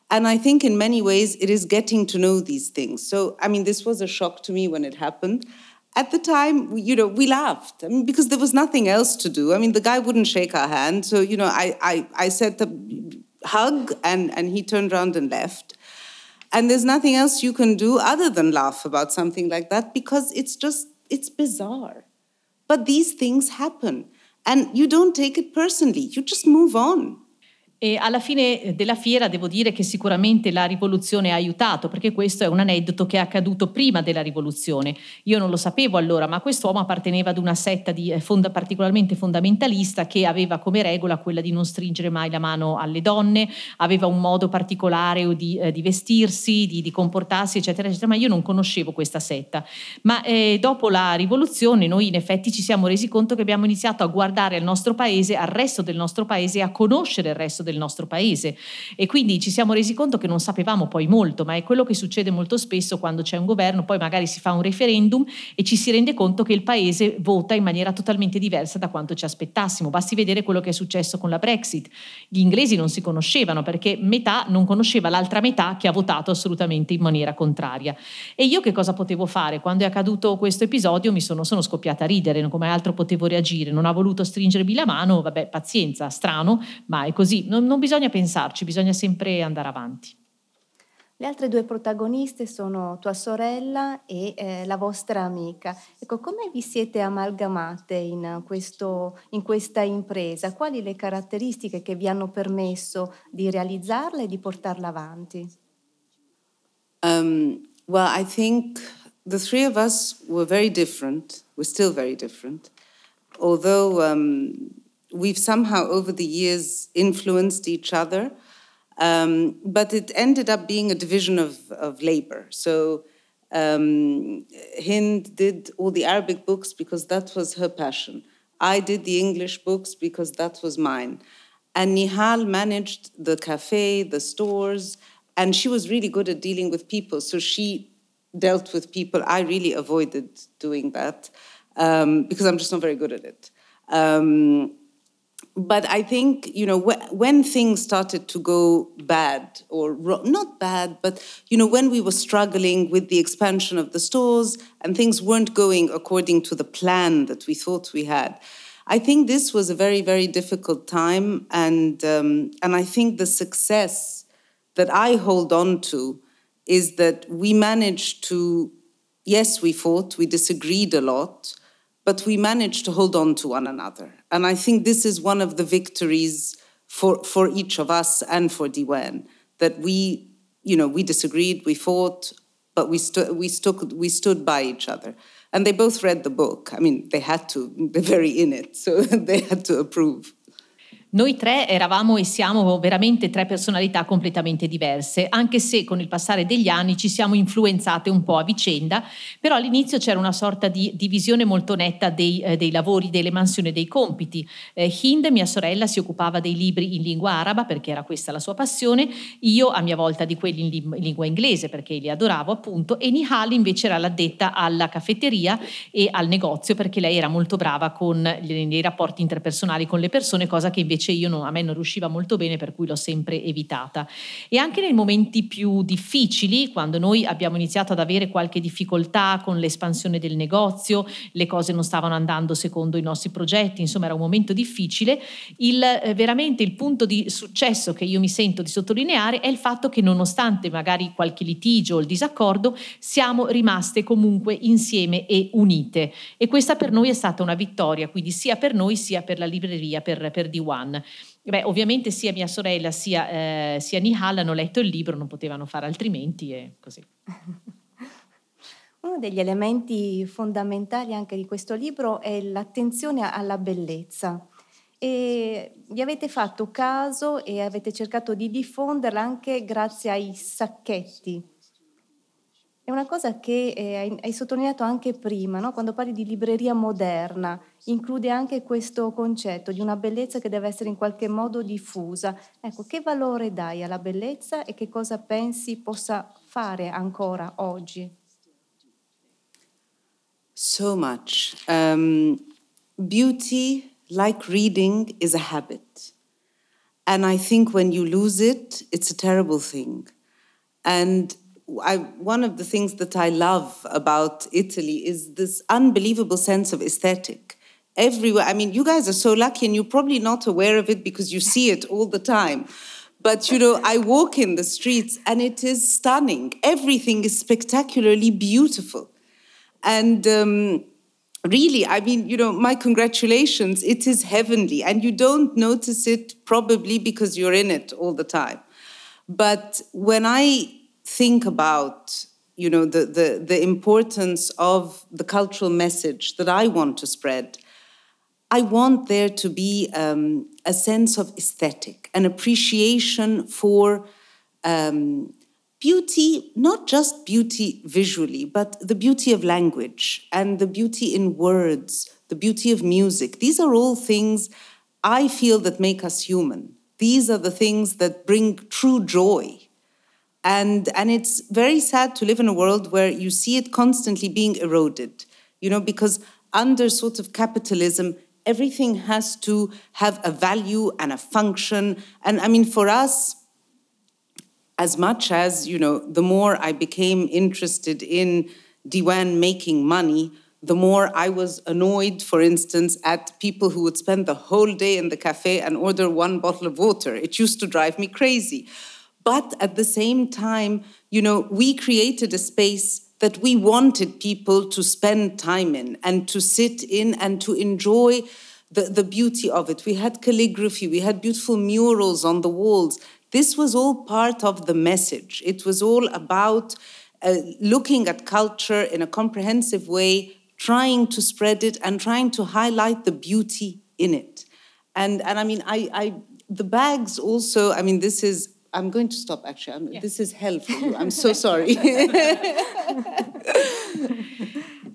[0.10, 3.06] And I think in many ways it is getting to know these things.
[3.06, 5.46] So, I mean, this was a shock to me when it happened
[5.95, 9.29] at the time, you know, we laughed I mean, because there was nothing else to
[9.29, 9.53] do.
[9.53, 11.06] I mean, the guy wouldn't shake our hand.
[11.06, 15.29] So, you know, I, I, I said the hug and, and he turned around and
[15.29, 15.77] left.
[16.51, 20.32] And there's nothing else you can do other than laugh about something like that because
[20.34, 22.06] it's just, it's bizarre.
[22.67, 24.06] But these things happen
[24.45, 27.22] and you don't take it personally, you just move on.
[27.84, 32.46] E alla fine della fiera devo dire che sicuramente la rivoluzione ha aiutato, perché questo
[32.46, 34.96] è un aneddoto che è accaduto prima della rivoluzione.
[35.24, 39.15] Io non lo sapevo allora, ma quest'uomo apparteneva ad una setta di, eh, fonda, particolarmente
[39.15, 44.08] fondamentalista che aveva come regola quella di non stringere mai la mano alle donne, aveva
[44.08, 48.41] un modo particolare di, eh, di vestirsi, di, di, comportarsi, eccetera, eccetera, ma io non
[48.41, 49.62] conoscevo questa setta.
[50.04, 54.06] Ma eh, dopo la rivoluzione noi in effetti ci siamo resi conto che abbiamo iniziato
[54.06, 57.72] a guardare al nostro paese, al resto del nostro paese a conoscere il resto del
[57.73, 58.55] del nostro paese
[58.95, 61.93] e quindi ci siamo resi conto che non sapevamo poi molto, ma è quello che
[61.93, 65.75] succede molto spesso quando c'è un governo, poi magari si fa un referendum e ci
[65.75, 69.89] si rende conto che il paese vota in maniera totalmente diversa da quanto ci aspettassimo.
[69.89, 71.89] Basti vedere quello che è successo con la Brexit.
[72.27, 76.93] Gli inglesi non si conoscevano perché metà non conosceva l'altra metà che ha votato assolutamente
[76.93, 77.95] in maniera contraria.
[78.36, 79.59] E io che cosa potevo fare?
[79.59, 83.71] Quando è accaduto questo episodio mi sono, sono scoppiata a ridere, come altro potevo reagire?
[83.71, 87.45] Non ha voluto stringermi la mano, vabbè, pazienza, strano, ma è così.
[87.47, 90.21] Non, non bisogna pensarci, bisogna sempre andare avanti.
[91.23, 95.73] Le altre due protagoniste sono tua sorella e eh, la vostra amica.
[95.97, 100.54] Ecco, come vi siete amalgamate in, questo, in, questa impresa?
[100.54, 105.47] Quali le caratteristiche che vi hanno permesso di realizzarla e di portarla avanti?
[107.04, 108.82] Um, well, I think
[109.26, 111.43] the three of us were very different.
[111.56, 112.69] We're still very different.
[113.39, 114.83] Although um,
[115.13, 118.32] we've somehow over the years influenced each other,
[118.97, 122.47] um, but it ended up being a division of, of labor.
[122.49, 123.06] So
[123.52, 124.45] um,
[124.84, 128.23] Hind did all the Arabic books because that was her passion.
[128.60, 131.21] I did the English books because that was mine.
[131.76, 134.97] And Nihal managed the cafe, the stores,
[135.36, 137.19] and she was really good at dealing with people.
[137.21, 137.91] So she
[138.38, 139.21] dealt with people.
[139.26, 141.30] I really avoided doing that
[141.76, 143.52] um, because I'm just not very good at it.
[143.89, 144.76] Um,
[145.56, 150.60] but I think you know wh- when things started to go bad, or ro- not
[150.60, 154.96] bad, but you know when we were struggling with the expansion of the stores and
[154.98, 158.39] things weren't going according to the plan that we thought we had.
[158.88, 163.26] I think this was a very very difficult time, and um, and I think the
[163.28, 164.26] success
[164.76, 166.20] that I hold on to
[166.66, 168.72] is that we managed to.
[169.26, 171.54] Yes, we fought, we disagreed a lot,
[172.06, 174.13] but we managed to hold on to one another.
[174.32, 178.52] And I think this is one of the victories for, for each of us and
[178.52, 179.26] for Diwan,
[179.60, 180.30] that we,
[180.63, 182.34] you know, we disagreed, we fought,
[182.76, 185.16] but we, stu- we, stood, we stood by each other.
[185.52, 186.72] And they both read the book.
[186.74, 190.34] I mean, they had to, they're very in it, so they had to approve.
[191.15, 196.43] Noi tre eravamo e siamo veramente tre personalità completamente diverse, anche se con il passare
[196.47, 199.04] degli anni ci siamo influenzate un po' a vicenda,
[199.39, 203.71] però all'inizio c'era una sorta di divisione molto netta dei, eh, dei lavori, delle mansioni,
[203.71, 204.47] dei compiti.
[204.73, 208.39] Eh, Hind, mia sorella, si occupava dei libri in lingua araba perché era questa la
[208.39, 209.08] sua passione,
[209.41, 212.97] io a mia volta di quelli in, li- in lingua inglese perché li adoravo appunto,
[212.97, 215.60] e Nihal invece era l'addetta alla caffetteria
[215.91, 220.47] e al negozio perché lei era molto brava con i rapporti interpersonali con le persone,
[220.47, 222.96] cosa che invece invece io non, a me non riusciva molto bene, per cui l'ho
[222.96, 224.08] sempre evitata.
[224.48, 229.60] E anche nei momenti più difficili, quando noi abbiamo iniziato ad avere qualche difficoltà con
[229.60, 234.22] l'espansione del negozio, le cose non stavano andando secondo i nostri progetti, insomma era un
[234.22, 235.20] momento difficile,
[235.58, 239.58] il, eh, veramente il punto di successo che io mi sento di sottolineare è il
[239.58, 246.13] fatto che nonostante magari qualche litigio o il disaccordo, siamo rimaste comunque insieme e unite.
[246.38, 249.46] E questa per noi è stata una vittoria, quindi sia per noi sia per la
[249.46, 250.92] libreria, per, per D1.
[251.41, 255.65] Beh, ovviamente sia mia sorella sia, eh, sia Nihal hanno letto il libro, non potevano
[255.65, 257.01] fare altrimenti e così.
[259.01, 264.47] Uno degli elementi fondamentali anche di questo libro è l'attenzione alla bellezza.
[264.97, 271.53] E vi avete fatto caso e avete cercato di diffonderla anche grazie ai sacchetti
[272.86, 275.72] è una cosa che eh, hai sottolineato anche prima, no?
[275.72, 280.89] quando parli di libreria moderna, include anche questo concetto di una bellezza che deve essere
[280.89, 282.38] in qualche modo diffusa.
[282.60, 288.13] Ecco, che valore dai alla bellezza e che cosa pensi possa fare ancora oggi?
[290.52, 291.56] So much.
[291.69, 292.38] Um,
[292.98, 296.12] beauty, like reading, is a habit.
[297.05, 300.05] And I think when you lose it, it's a terrible thing.
[300.84, 301.34] And
[301.84, 306.82] I, one of the things that I love about Italy is this unbelievable sense of
[306.82, 307.57] aesthetic.
[307.95, 311.03] Everywhere, I mean, you guys are so lucky and you're probably not aware of it
[311.03, 312.68] because you see it all the time.
[313.22, 316.53] But you know, I walk in the streets and it is stunning.
[316.64, 319.09] Everything is spectacularly beautiful.
[319.84, 320.84] And um,
[321.47, 323.84] really, I mean, you know, my congratulations.
[323.84, 328.24] It is heavenly, and you don't notice it probably because you're in it all the
[328.24, 328.59] time.
[329.30, 332.26] But when I think about
[332.56, 337.58] you know the, the, the importance of the cultural message that I want to spread,
[338.51, 344.08] I want there to be um, a sense of aesthetic, an appreciation for
[344.64, 345.34] um,
[345.80, 352.10] beauty, not just beauty visually, but the beauty of language and the beauty in words,
[352.30, 353.39] the beauty of music.
[353.39, 354.49] These are all things
[355.04, 356.76] I feel that make us human.
[356.99, 359.62] These are the things that bring true joy.
[360.44, 364.28] And, and it's very sad to live in a world where you see it constantly
[364.28, 365.26] being eroded,
[365.62, 366.20] you know, because
[366.52, 372.04] under sort of capitalism, everything has to have a value and a function.
[372.24, 373.36] And I mean, for us,
[374.78, 378.50] as much as, you know, the more I became interested in
[378.88, 380.32] Diwan making money,
[380.62, 384.98] the more I was annoyed, for instance, at people who would spend the whole day
[384.98, 387.14] in the cafe and order one bottle of water.
[387.16, 388.68] It used to drive me crazy.
[389.24, 394.69] But at the same time, you know, we created a space that we wanted people
[394.69, 398.21] to spend time in and to sit in and to enjoy
[398.69, 399.86] the, the beauty of it.
[399.86, 402.99] We had calligraphy, we had beautiful murals on the walls.
[403.32, 405.41] This was all part of the message.
[405.45, 406.76] It was all about
[407.21, 412.43] uh, looking at culture in a comprehensive way, trying to spread it and trying to
[412.43, 414.45] highlight the beauty in it.
[414.95, 416.13] And, and I mean, I, I,
[416.49, 419.93] the bags also, I mean, this is, I'm going to stop actually.
[419.93, 420.01] Yeah.
[420.01, 420.95] This is hell for you.
[420.95, 421.78] I'm so sorry.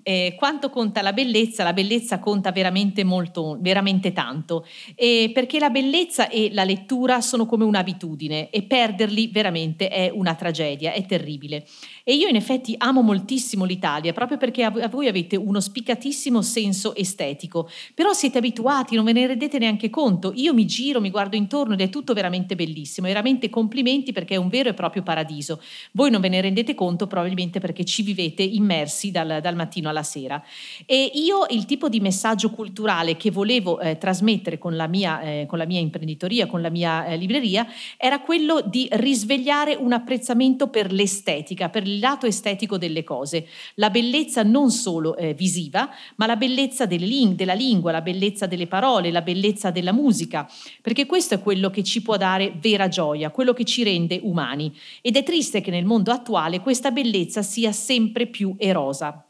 [0.03, 1.63] eh, quanto conta la bellezza?
[1.63, 4.65] La bellezza conta veramente molto, veramente tanto,
[4.95, 10.35] eh, perché la bellezza e la lettura sono come un'abitudine e perderli veramente è una
[10.35, 11.65] tragedia, è terribile.
[12.09, 16.95] E io in effetti amo moltissimo l'Italia, proprio perché a voi avete uno spiccatissimo senso
[16.95, 20.33] estetico, però siete abituati, non ve ne rendete neanche conto.
[20.33, 24.37] Io mi giro, mi guardo intorno ed è tutto veramente bellissimo, veramente complimenti perché è
[24.37, 25.61] un vero e proprio paradiso.
[25.91, 30.01] Voi non ve ne rendete conto probabilmente perché ci vivete immersi dal, dal mattino alla
[30.01, 30.43] sera.
[30.87, 35.45] E io il tipo di messaggio culturale che volevo eh, trasmettere con la, mia, eh,
[35.47, 40.69] con la, mia, imprenditoria, con la mia eh, libreria, era quello di risvegliare un apprezzamento
[40.69, 46.35] per l'estetica, per lato estetico delle cose, la bellezza non solo eh, visiva, ma la
[46.35, 50.49] bellezza ling- della lingua, la bellezza delle parole, la bellezza della musica,
[50.81, 54.75] perché questo è quello che ci può dare vera gioia, quello che ci rende umani.
[55.01, 59.23] Ed è triste che nel mondo attuale questa bellezza sia sempre più erosa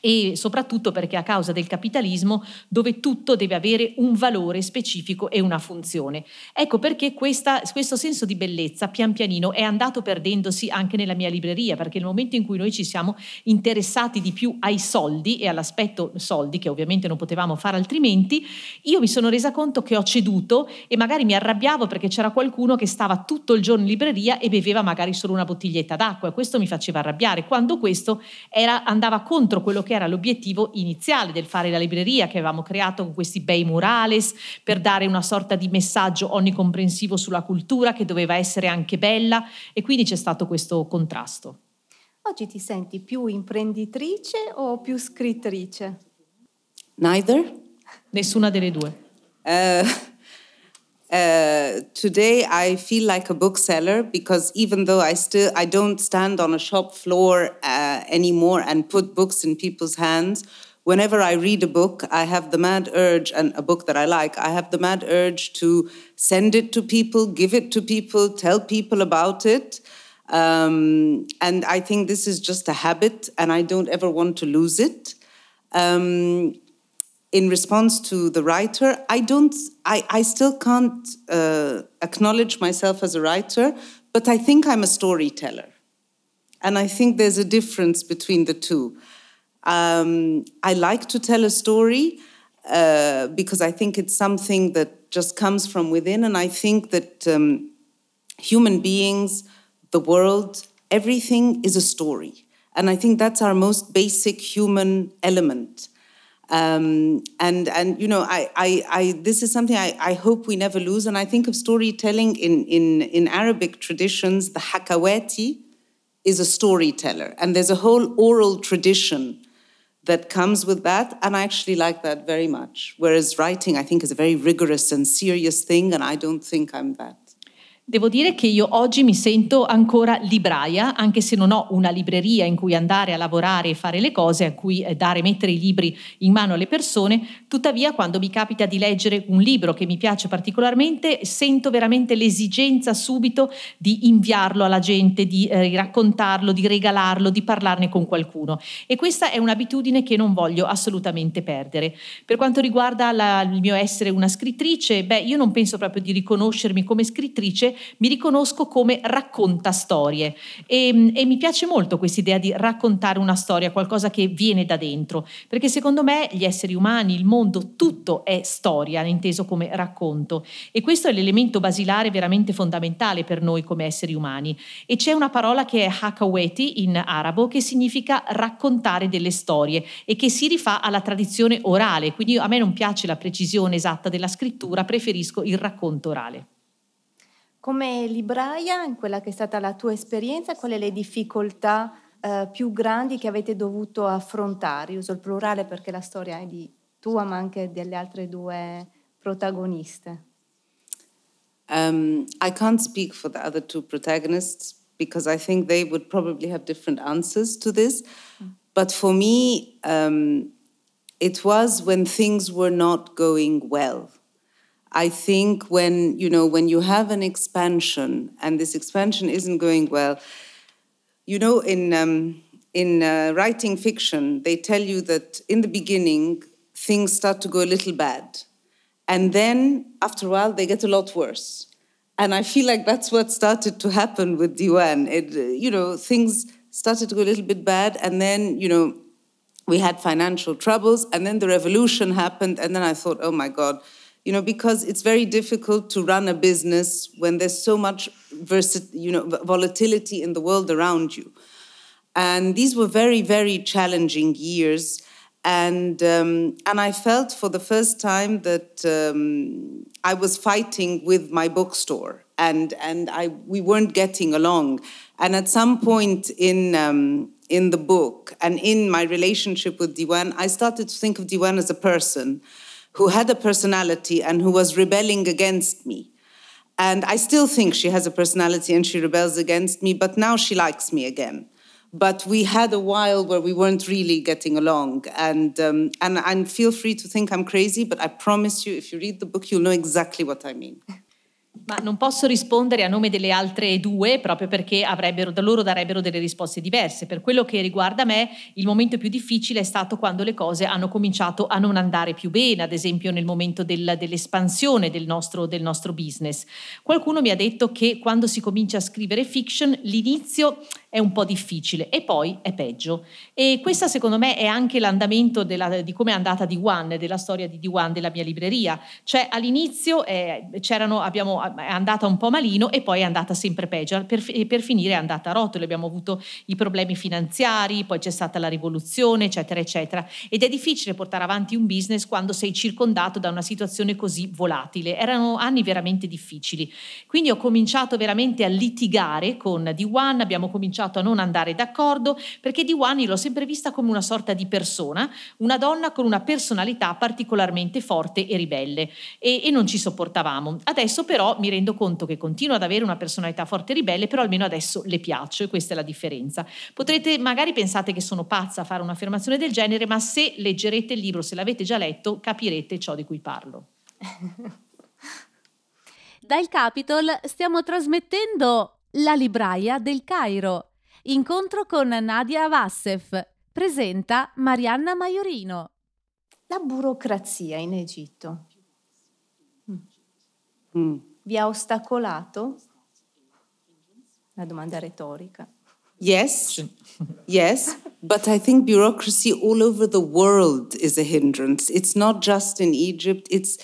[0.00, 5.40] e soprattutto perché a causa del capitalismo dove tutto deve avere un valore specifico e
[5.40, 6.24] una funzione.
[6.52, 11.28] Ecco perché questa, questo senso di bellezza pian pianino è andato perdendosi anche nella mia
[11.28, 15.48] libreria, perché nel momento in cui noi ci siamo interessati di più ai soldi e
[15.48, 18.46] all'aspetto soldi, che ovviamente non potevamo fare altrimenti,
[18.82, 22.76] io mi sono resa conto che ho ceduto e magari mi arrabbiavo perché c'era qualcuno
[22.76, 26.32] che stava tutto il giorno in libreria e beveva magari solo una bottiglietta d'acqua e
[26.32, 31.32] questo mi faceva arrabbiare, quando questo era, andava contro quello che che era l'obiettivo iniziale
[31.32, 34.32] del fare la libreria che avevamo creato con questi bei murales
[34.62, 39.82] per dare una sorta di messaggio onnicomprensivo sulla cultura che doveva essere anche bella e
[39.82, 41.58] quindi c'è stato questo contrasto.
[42.22, 45.98] Oggi ti senti più imprenditrice o più scrittrice?
[46.94, 47.52] Neither.
[48.10, 49.08] Nessuna delle due.
[49.42, 50.09] Uh,
[51.10, 56.38] Uh, today I feel like a bookseller because even though I still I don't stand
[56.38, 60.44] on a shop floor uh, anymore and put books in people's hands.
[60.84, 64.06] Whenever I read a book, I have the mad urge, and a book that I
[64.06, 68.30] like, I have the mad urge to send it to people, give it to people,
[68.30, 69.80] tell people about it.
[70.30, 74.46] Um, and I think this is just a habit, and I don't ever want to
[74.46, 75.14] lose it.
[75.72, 76.54] Um,
[77.32, 79.54] in response to the writer, I don't,
[79.84, 83.72] I, I still can't uh, acknowledge myself as a writer,
[84.12, 85.68] but I think I'm a storyteller.
[86.62, 88.98] And I think there's a difference between the two.
[89.64, 92.18] Um, I like to tell a story
[92.68, 96.24] uh, because I think it's something that just comes from within.
[96.24, 97.70] And I think that um,
[98.38, 99.44] human beings,
[99.92, 102.44] the world, everything is a story.
[102.74, 105.88] And I think that's our most basic human element.
[106.50, 110.56] Um, and and you know I, I, I this is something I, I hope we
[110.56, 111.06] never lose.
[111.06, 115.58] And I think of storytelling in in in Arabic traditions the hakawati
[116.24, 117.34] is a storyteller.
[117.38, 119.44] And there's a whole oral tradition
[120.04, 121.18] that comes with that.
[121.22, 122.94] And I actually like that very much.
[122.98, 125.94] Whereas writing I think is a very rigorous and serious thing.
[125.94, 127.29] And I don't think I'm that
[127.90, 132.44] Devo dire che io oggi mi sento ancora libraia, anche se non ho una libreria
[132.44, 135.58] in cui andare a lavorare e fare le cose, a cui eh, dare, mettere i
[135.58, 139.96] libri in mano alle persone, tuttavia quando mi capita di leggere un libro che mi
[139.96, 147.28] piace particolarmente, sento veramente l'esigenza subito di inviarlo alla gente, di eh, raccontarlo, di regalarlo,
[147.28, 148.60] di parlarne con qualcuno.
[148.86, 151.96] E questa è un'abitudine che non voglio assolutamente perdere.
[152.24, 156.12] Per quanto riguarda la, il mio essere una scrittrice, beh, io non penso proprio di
[156.12, 160.34] riconoscermi come scrittrice, mi riconosco come racconta storie.
[160.66, 164.76] E, e mi piace molto questa idea di raccontare una storia, qualcosa che viene da
[164.76, 170.44] dentro, perché secondo me gli esseri umani, il mondo, tutto è storia, inteso come racconto.
[170.72, 174.56] E questo è l'elemento basilare veramente fondamentale per noi come esseri umani.
[174.86, 180.16] E c'è una parola che è hakaweti in arabo che significa raccontare delle storie e
[180.16, 184.28] che si rifà alla tradizione orale, quindi a me non piace la precisione esatta della
[184.28, 186.46] scrittura, preferisco il racconto orale.
[187.60, 192.72] Come libraia, in quella che è stata la tua esperienza, quali le difficoltà eh, più
[192.72, 194.96] grandi che avete dovuto affrontare?
[194.96, 198.86] Uso il plurale perché la storia è di tua, ma anche delle altre due
[199.18, 200.24] protagoniste.
[201.68, 206.48] Um, I can't speak for the other two protagonists because I think they would probably
[206.48, 208.02] have different answers to this.
[208.42, 208.54] Mm.
[208.72, 210.52] But for me, um,
[211.20, 214.10] it was when things were not going well.
[214.92, 219.88] I think when you know when you have an expansion and this expansion isn't going
[219.88, 220.18] well,
[221.26, 222.42] you know in um,
[222.74, 226.42] in uh, writing fiction they tell you that in the beginning
[226.74, 228.42] things start to go a little bad,
[229.06, 231.66] and then after a while they get a lot worse.
[232.18, 235.08] And I feel like that's what started to happen with Diwan.
[235.08, 238.96] It, you know, things started to go a little bit bad, and then you know
[239.68, 243.48] we had financial troubles, and then the revolution happened, and then I thought, oh my
[243.48, 243.80] God
[244.24, 248.08] you know, because it's very difficult to run a business when there's so much
[248.92, 251.32] you know, volatility in the world around you.
[252.14, 255.02] And these were very, very challenging years.
[255.42, 261.30] And, um, and I felt for the first time that um, I was fighting with
[261.30, 264.80] my bookstore and, and I, we weren't getting along.
[265.18, 270.34] And at some point in, um, in the book and in my relationship with Diwan,
[270.36, 272.42] I started to think of Diwan as a person
[272.92, 276.10] who had a personality and who was rebelling against me.
[276.78, 280.36] And I still think she has a personality and she rebels against me, but now
[280.36, 281.46] she likes me again.
[281.92, 285.04] But we had a while where we weren't really getting along.
[285.16, 288.92] And, um, and, and feel free to think I'm crazy, but I promise you, if
[288.92, 290.80] you read the book, you'll know exactly what I mean.
[291.66, 294.84] Ma non posso rispondere a nome delle altre due proprio perché
[295.36, 297.06] loro darebbero delle risposte diverse.
[297.06, 300.88] Per quello che riguarda me, il momento più difficile è stato quando le cose hanno
[300.88, 305.62] cominciato a non andare più bene, ad esempio nel momento del, dell'espansione del nostro, del
[305.62, 306.44] nostro business.
[306.82, 310.58] Qualcuno mi ha detto che quando si comincia a scrivere fiction l'inizio
[310.90, 313.04] è un po' difficile e poi è peggio.
[313.32, 317.16] E questo secondo me è anche l'andamento della, di come è andata di One, della
[317.16, 318.78] storia di D1 della mia libreria.
[319.04, 320.48] Cioè all'inizio eh,
[320.88, 324.04] abbiamo, è andata un po' malino e poi è andata sempre peggio.
[324.04, 328.40] Per, per finire è andata a rotolo, abbiamo avuto i problemi finanziari, poi c'è stata
[328.40, 330.04] la rivoluzione, eccetera, eccetera.
[330.28, 334.98] Ed è difficile portare avanti un business quando sei circondato da una situazione così volatile.
[334.98, 336.68] Erano anni veramente difficili.
[337.06, 342.18] Quindi ho cominciato veramente a litigare con D1, abbiamo cominciato cominciato a non andare d'accordo
[342.40, 346.94] perché Diwani l'ho sempre vista come una sorta di persona, una donna con una personalità
[346.94, 350.60] particolarmente forte e ribelle e, e non ci sopportavamo.
[350.64, 354.22] Adesso però mi rendo conto che continua ad avere una personalità forte e ribelle, però
[354.22, 356.46] almeno adesso le piaccio e questa è la differenza.
[356.72, 361.00] Potrete, magari pensate che sono pazza a fare un'affermazione del genere, ma se leggerete il
[361.00, 363.66] libro, se l'avete già letto, capirete ciò di cui parlo.
[366.20, 370.69] Dal Capitol stiamo trasmettendo La libraia del Cairo.
[371.04, 373.26] Incontro con Nadia Vassef.
[373.52, 375.70] Presenta Marianna Maiorino.
[376.46, 378.46] La burocrazia in Egitto.
[379.70, 379.76] Mm.
[380.76, 380.96] Mm.
[381.22, 382.56] Vi ha ostacolato?
[384.34, 385.48] Una domanda retorica.
[386.02, 386.64] Yes,
[387.26, 391.68] yes, but I think bureaucracy all over the world is a hindrance.
[391.70, 393.58] It's not just in Egypt, it's,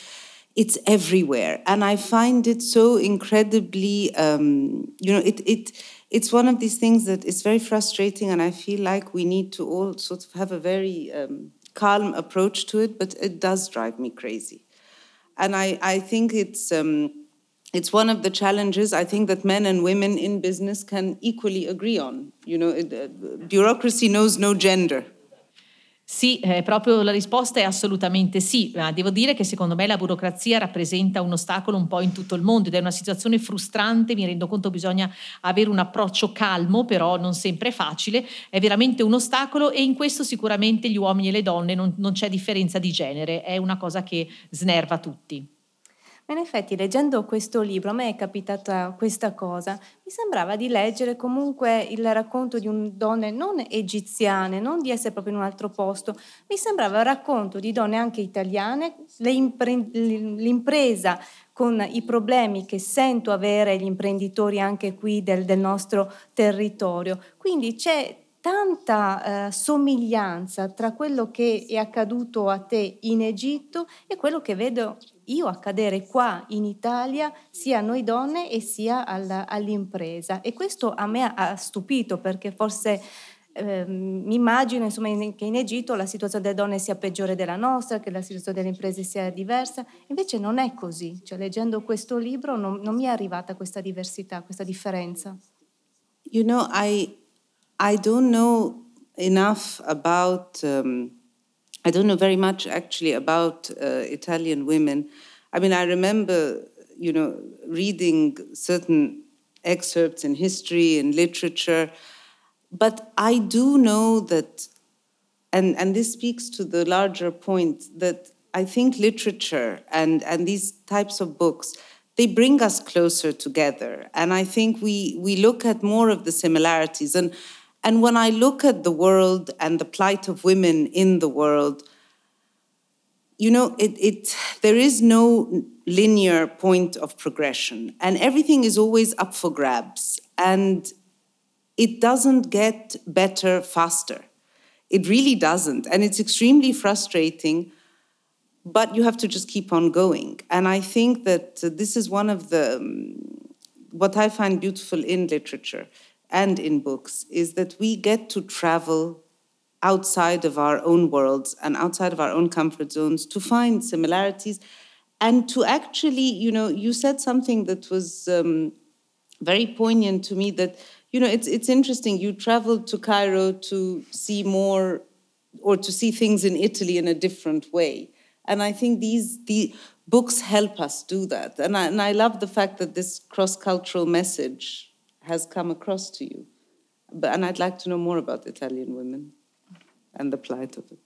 [0.54, 1.62] it's everywhere.
[1.66, 5.72] And I find it so incredibly, um, you know, it, it,
[6.10, 9.52] it's one of these things that is very frustrating, and I feel like we need
[9.54, 13.68] to all sort of have a very um, calm approach to it, but it does
[13.68, 14.64] drive me crazy.
[15.36, 17.26] And I, I think it's, um,
[17.72, 21.66] it's one of the challenges I think that men and women in business can equally
[21.66, 22.32] agree on.
[22.44, 23.08] You know, it, uh,
[23.46, 25.04] bureaucracy knows no gender.
[26.08, 29.96] Sì, eh, proprio la risposta è assolutamente sì, ma devo dire che secondo me la
[29.96, 34.14] burocrazia rappresenta un ostacolo un po' in tutto il mondo ed è una situazione frustrante,
[34.14, 39.14] mi rendo conto bisogna avere un approccio calmo, però non sempre facile, è veramente un
[39.14, 42.92] ostacolo e in questo sicuramente gli uomini e le donne non, non c'è differenza di
[42.92, 45.55] genere, è una cosa che snerva tutti.
[46.28, 49.78] In effetti, leggendo questo libro, a me è capitata questa cosa.
[50.02, 55.34] Mi sembrava di leggere comunque il racconto di donne non egiziane, non di essere proprio
[55.34, 56.16] in un altro posto.
[56.48, 61.16] Mi sembrava un racconto di donne anche italiane, l'impresa
[61.52, 67.22] con i problemi che sento avere gli imprenditori anche qui del, del nostro territorio.
[67.36, 74.16] Quindi c'è tanta eh, somiglianza tra quello che è accaduto a te in Egitto e
[74.16, 79.46] quello che vedo io accadere qua in Italia sia a noi donne e sia alla,
[79.46, 80.40] all'impresa.
[80.40, 83.02] E questo a me ha stupito perché forse
[83.52, 87.56] eh, mi immagino insomma, in, che in Egitto la situazione delle donne sia peggiore della
[87.56, 89.84] nostra, che la situazione delle imprese sia diversa.
[90.08, 91.20] Invece non è così.
[91.24, 95.36] Cioè, leggendo questo libro non, non mi è arrivata questa diversità, questa differenza.
[96.22, 97.16] You know, I,
[97.80, 100.60] I don't know enough about...
[100.62, 101.15] Um
[101.86, 105.08] I don't know very much actually about uh, Italian women.
[105.52, 106.66] I mean, I remember,
[106.98, 109.22] you know, reading certain
[109.62, 111.92] excerpts in history and literature,
[112.72, 114.66] but I do know that,
[115.52, 120.72] and, and this speaks to the larger point that I think literature and, and these
[120.88, 121.74] types of books,
[122.16, 124.10] they bring us closer together.
[124.12, 127.14] And I think we, we look at more of the similarities.
[127.14, 127.32] And
[127.86, 131.84] and when I look at the world and the plight of women in the world,
[133.38, 139.14] you know, it, it, there is no linear point of progression, and everything is always
[139.18, 140.18] up for grabs.
[140.36, 140.92] And
[141.76, 144.24] it doesn't get better faster.
[144.90, 145.86] It really doesn't.
[145.86, 147.70] And it's extremely frustrating,
[148.64, 150.40] but you have to just keep on going.
[150.50, 153.14] And I think that this is one of the,
[153.92, 155.86] what I find beautiful in literature
[156.30, 159.22] and in books is that we get to travel
[159.82, 164.58] outside of our own worlds and outside of our own comfort zones to find similarities
[165.20, 168.72] and to actually, you know, you said something that was um,
[169.40, 170.78] very poignant to me that,
[171.10, 172.18] you know, it's, it's interesting.
[172.18, 175.02] You traveled to Cairo to see more
[175.62, 178.10] or to see things in Italy in a different way.
[178.44, 179.74] And I think these the
[180.06, 181.58] books help us do that.
[181.58, 184.92] And I, and I love the fact that this cross cultural message
[185.26, 186.46] has come across to you.
[187.12, 189.32] But, and I'd like to know more about Italian women
[190.14, 190.98] and the plight of it.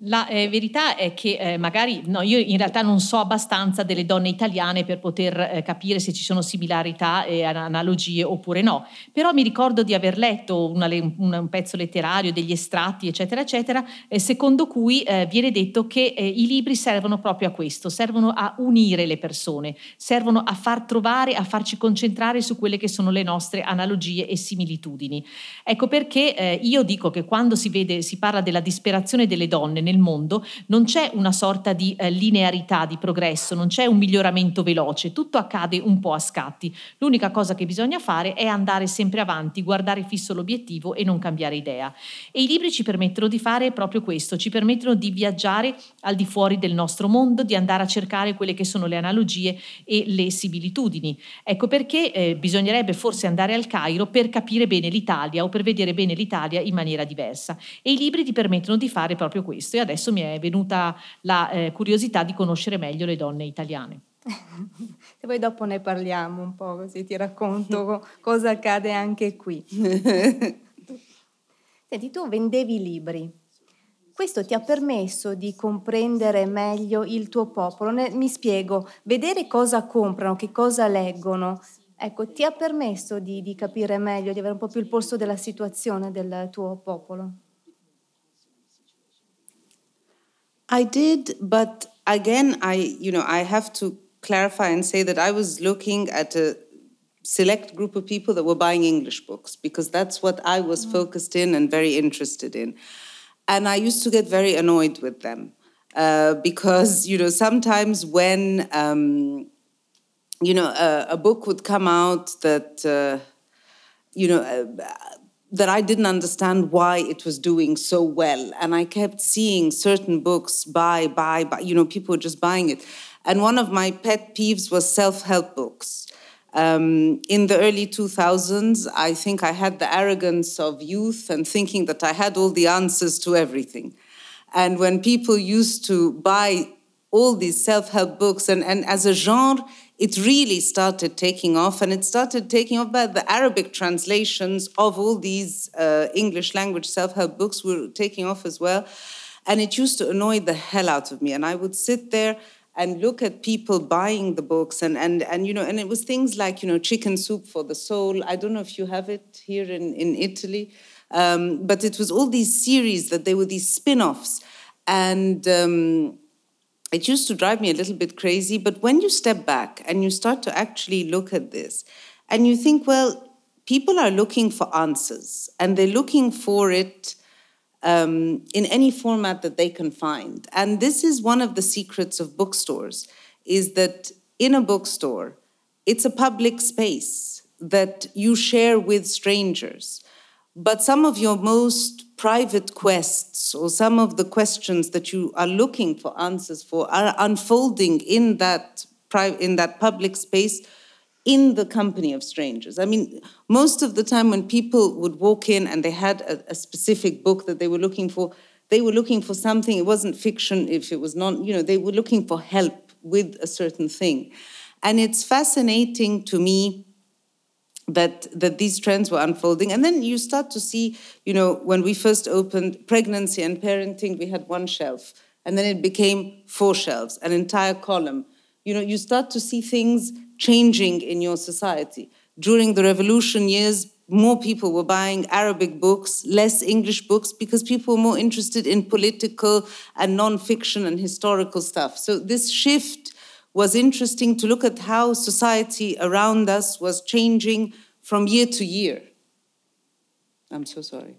[0.00, 4.04] La eh, verità è che eh, magari no, io in realtà non so abbastanza delle
[4.04, 9.32] donne italiane per poter eh, capire se ci sono similarità e analogie oppure no, però
[9.32, 10.86] mi ricordo di aver letto una,
[11.16, 16.12] una, un pezzo letterario, degli estratti, eccetera, eccetera, eh, secondo cui eh, viene detto che
[16.14, 20.82] eh, i libri servono proprio a questo, servono a unire le persone, servono a far
[20.82, 25.24] trovare, a farci concentrare su quelle che sono le nostre analogie e similitudini.
[25.64, 29.98] Ecco perché io dico che quando si vede, si parla della disperazione delle donne, nel
[29.98, 35.12] mondo non c'è una sorta di eh, linearità di progresso, non c'è un miglioramento veloce,
[35.12, 36.74] tutto accade un po' a scatti.
[36.98, 41.54] L'unica cosa che bisogna fare è andare sempre avanti, guardare fisso l'obiettivo e non cambiare
[41.54, 41.94] idea.
[42.32, 46.26] E i libri ci permettono di fare proprio questo, ci permettono di viaggiare al di
[46.26, 50.30] fuori del nostro mondo, di andare a cercare quelle che sono le analogie e le
[50.30, 51.16] similitudini.
[51.44, 55.94] Ecco perché eh, bisognerebbe forse andare al Cairo per capire bene l'Italia o per vedere
[55.94, 57.56] bene l'Italia in maniera diversa.
[57.82, 61.50] E i libri ti permettono di fare proprio questo e adesso mi è venuta la
[61.50, 64.00] eh, curiosità di conoscere meglio le donne italiane.
[65.18, 69.64] E poi dopo ne parliamo un po', così ti racconto cosa accade anche qui.
[71.88, 73.32] Senti, tu vendevi libri.
[74.12, 77.92] Questo ti ha permesso di comprendere meglio il tuo popolo.
[77.92, 81.60] mi spiego, vedere cosa comprano, che cosa leggono,
[81.96, 85.16] ecco, ti ha permesso di, di capire meglio, di avere un po' più il polso
[85.16, 87.32] della situazione del tuo popolo.
[90.68, 95.30] I did, but again, I you know I have to clarify and say that I
[95.30, 96.56] was looking at a
[97.22, 100.92] select group of people that were buying English books because that's what I was mm.
[100.92, 102.74] focused in and very interested in,
[103.46, 105.52] and I used to get very annoyed with them
[105.94, 109.48] uh, because you know sometimes when um,
[110.42, 113.24] you know a, a, book would come out that uh,
[114.14, 114.40] you know.
[114.42, 114.96] Uh,
[115.52, 118.52] that I didn't understand why it was doing so well.
[118.60, 122.68] And I kept seeing certain books buy, buy, buy, you know, people were just buying
[122.68, 122.84] it.
[123.24, 126.06] And one of my pet peeves was self help books.
[126.52, 131.84] Um, in the early 2000s, I think I had the arrogance of youth and thinking
[131.84, 133.94] that I had all the answers to everything.
[134.54, 136.68] And when people used to buy
[137.10, 139.64] all these self help books, and, and as a genre,
[139.98, 144.98] it really started taking off, and it started taking off by the Arabic translations of
[144.98, 148.86] all these uh, English language self help books were taking off as well.
[149.46, 151.32] And it used to annoy the hell out of me.
[151.32, 152.36] And I would sit there
[152.76, 156.04] and look at people buying the books and and and you know and it was
[156.04, 159.08] things like you know chicken soup for the soul i don't know if you have
[159.08, 160.72] it here in in italy
[161.12, 164.42] um, but it was all these series that they were these spin-offs
[164.86, 166.18] and um,
[166.92, 170.02] it used to drive me a little bit crazy but when you step back and
[170.02, 171.84] you start to actually look at this
[172.28, 173.26] and you think well
[173.66, 177.16] people are looking for answers and they're looking for it
[177.82, 180.46] um, in any format that they can find.
[180.52, 183.06] And this is one of the secrets of bookstores,
[183.44, 185.36] is that in a bookstore,
[185.86, 190.02] it's a public space that you share with strangers.
[190.58, 195.46] But some of your most private quests or some of the questions that you are
[195.46, 198.86] looking for answers for are unfolding in that,
[199.38, 200.66] in that public space
[201.26, 202.78] in the company of strangers.
[202.78, 206.52] I mean, most of the time when people would walk in and they had a,
[206.52, 208.32] a, specific book that they were looking for,
[208.70, 209.76] they were looking for something.
[209.76, 213.36] It wasn't fiction if it was not, you know, they were looking for help with
[213.42, 214.32] a certain thing.
[214.82, 216.86] And it's fascinating to me
[217.88, 221.82] that that these trends were unfolding and then you start to see you know when
[221.82, 225.14] we first opened pregnancy and parenting we had one shelf
[225.44, 228.26] and then it became four shelves an entire column
[228.64, 232.10] you know you start to see things changing in your society.
[232.38, 237.96] During the revolution years, more people were buying Arabic books, less English books, because people
[237.96, 239.66] were more interested in political
[239.96, 241.98] and non-fiction and historical stuff.
[241.98, 243.14] So this shift
[243.56, 249.00] was interesting to look at how society around us was changing from year to year.
[250.50, 251.16] I'm so sorry.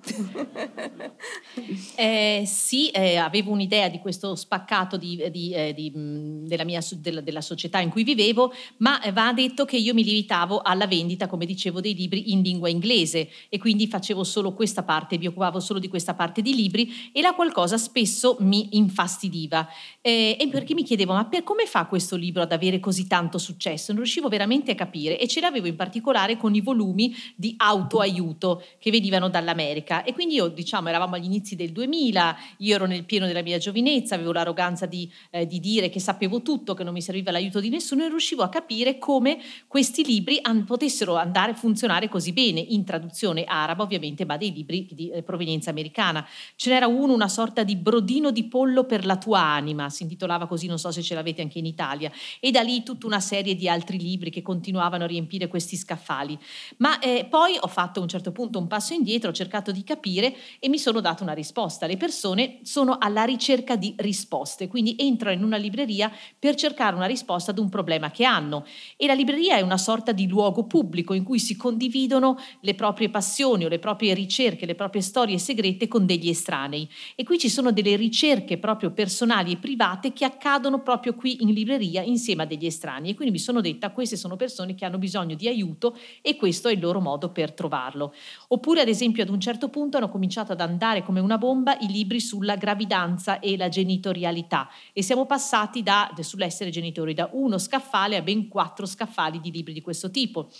[1.96, 7.20] eh, sì, eh, avevo un'idea di questo spaccato di, di, eh, di, della, mia, della,
[7.20, 11.26] della, società in cui vivevo, ma eh, va detto che io mi limitavo alla vendita,
[11.26, 15.60] come dicevo, dei libri in lingua inglese e quindi facevo solo questa parte, mi occupavo
[15.60, 19.68] solo di questa parte di libri e la qualcosa spesso mi infastidiva.
[20.00, 23.36] Eh, e perché mi chiedevo, ma per come fa questo libro ad avere così tanto
[23.38, 23.92] successo?
[23.92, 28.62] Non riuscivo veramente a capire e ce l'avevo in particolare con i volumi di autoaiuto
[28.78, 32.86] che venivano dall'America America e quindi io diciamo eravamo agli inizi del 2000, io ero
[32.86, 36.84] nel pieno della mia giovinezza, avevo l'arroganza di, eh, di dire che sapevo tutto, che
[36.84, 41.16] non mi serviva l'aiuto di nessuno e riuscivo a capire come questi libri an- potessero
[41.16, 45.70] andare a funzionare così bene in traduzione araba ovviamente, ma dei libri di eh, provenienza
[45.70, 46.26] americana.
[46.54, 50.46] Ce n'era uno, una sorta di brodino di pollo per la tua anima, si intitolava
[50.46, 53.54] così, non so se ce l'avete anche in Italia, e da lì tutta una serie
[53.54, 56.38] di altri libri che continuavano a riempire questi scaffali.
[56.78, 59.79] Ma eh, poi ho fatto a un certo punto un passo indietro, ho cercato di
[59.80, 61.86] di capire e mi sono dato una risposta.
[61.86, 67.06] Le persone sono alla ricerca di risposte, quindi entrano in una libreria per cercare una
[67.06, 68.66] risposta ad un problema che hanno
[68.96, 73.08] e la libreria è una sorta di luogo pubblico in cui si condividono le proprie
[73.08, 76.88] passioni o le proprie ricerche, le proprie storie segrete con degli estranei.
[77.14, 81.52] E qui ci sono delle ricerche proprio personali e private che accadono proprio qui in
[81.52, 84.98] libreria insieme a degli estranei e quindi mi sono detta queste sono persone che hanno
[84.98, 88.12] bisogno di aiuto e questo è il loro modo per trovarlo.
[88.48, 91.86] Oppure ad esempio ad un certo punto hanno cominciato ad andare come una bomba i
[91.86, 94.68] libri sulla gravidanza e la genitorialità.
[94.92, 99.72] E siamo passati da, sull'essere genitori da uno scaffale a ben quattro scaffali di libri
[99.72, 100.50] di questo tipo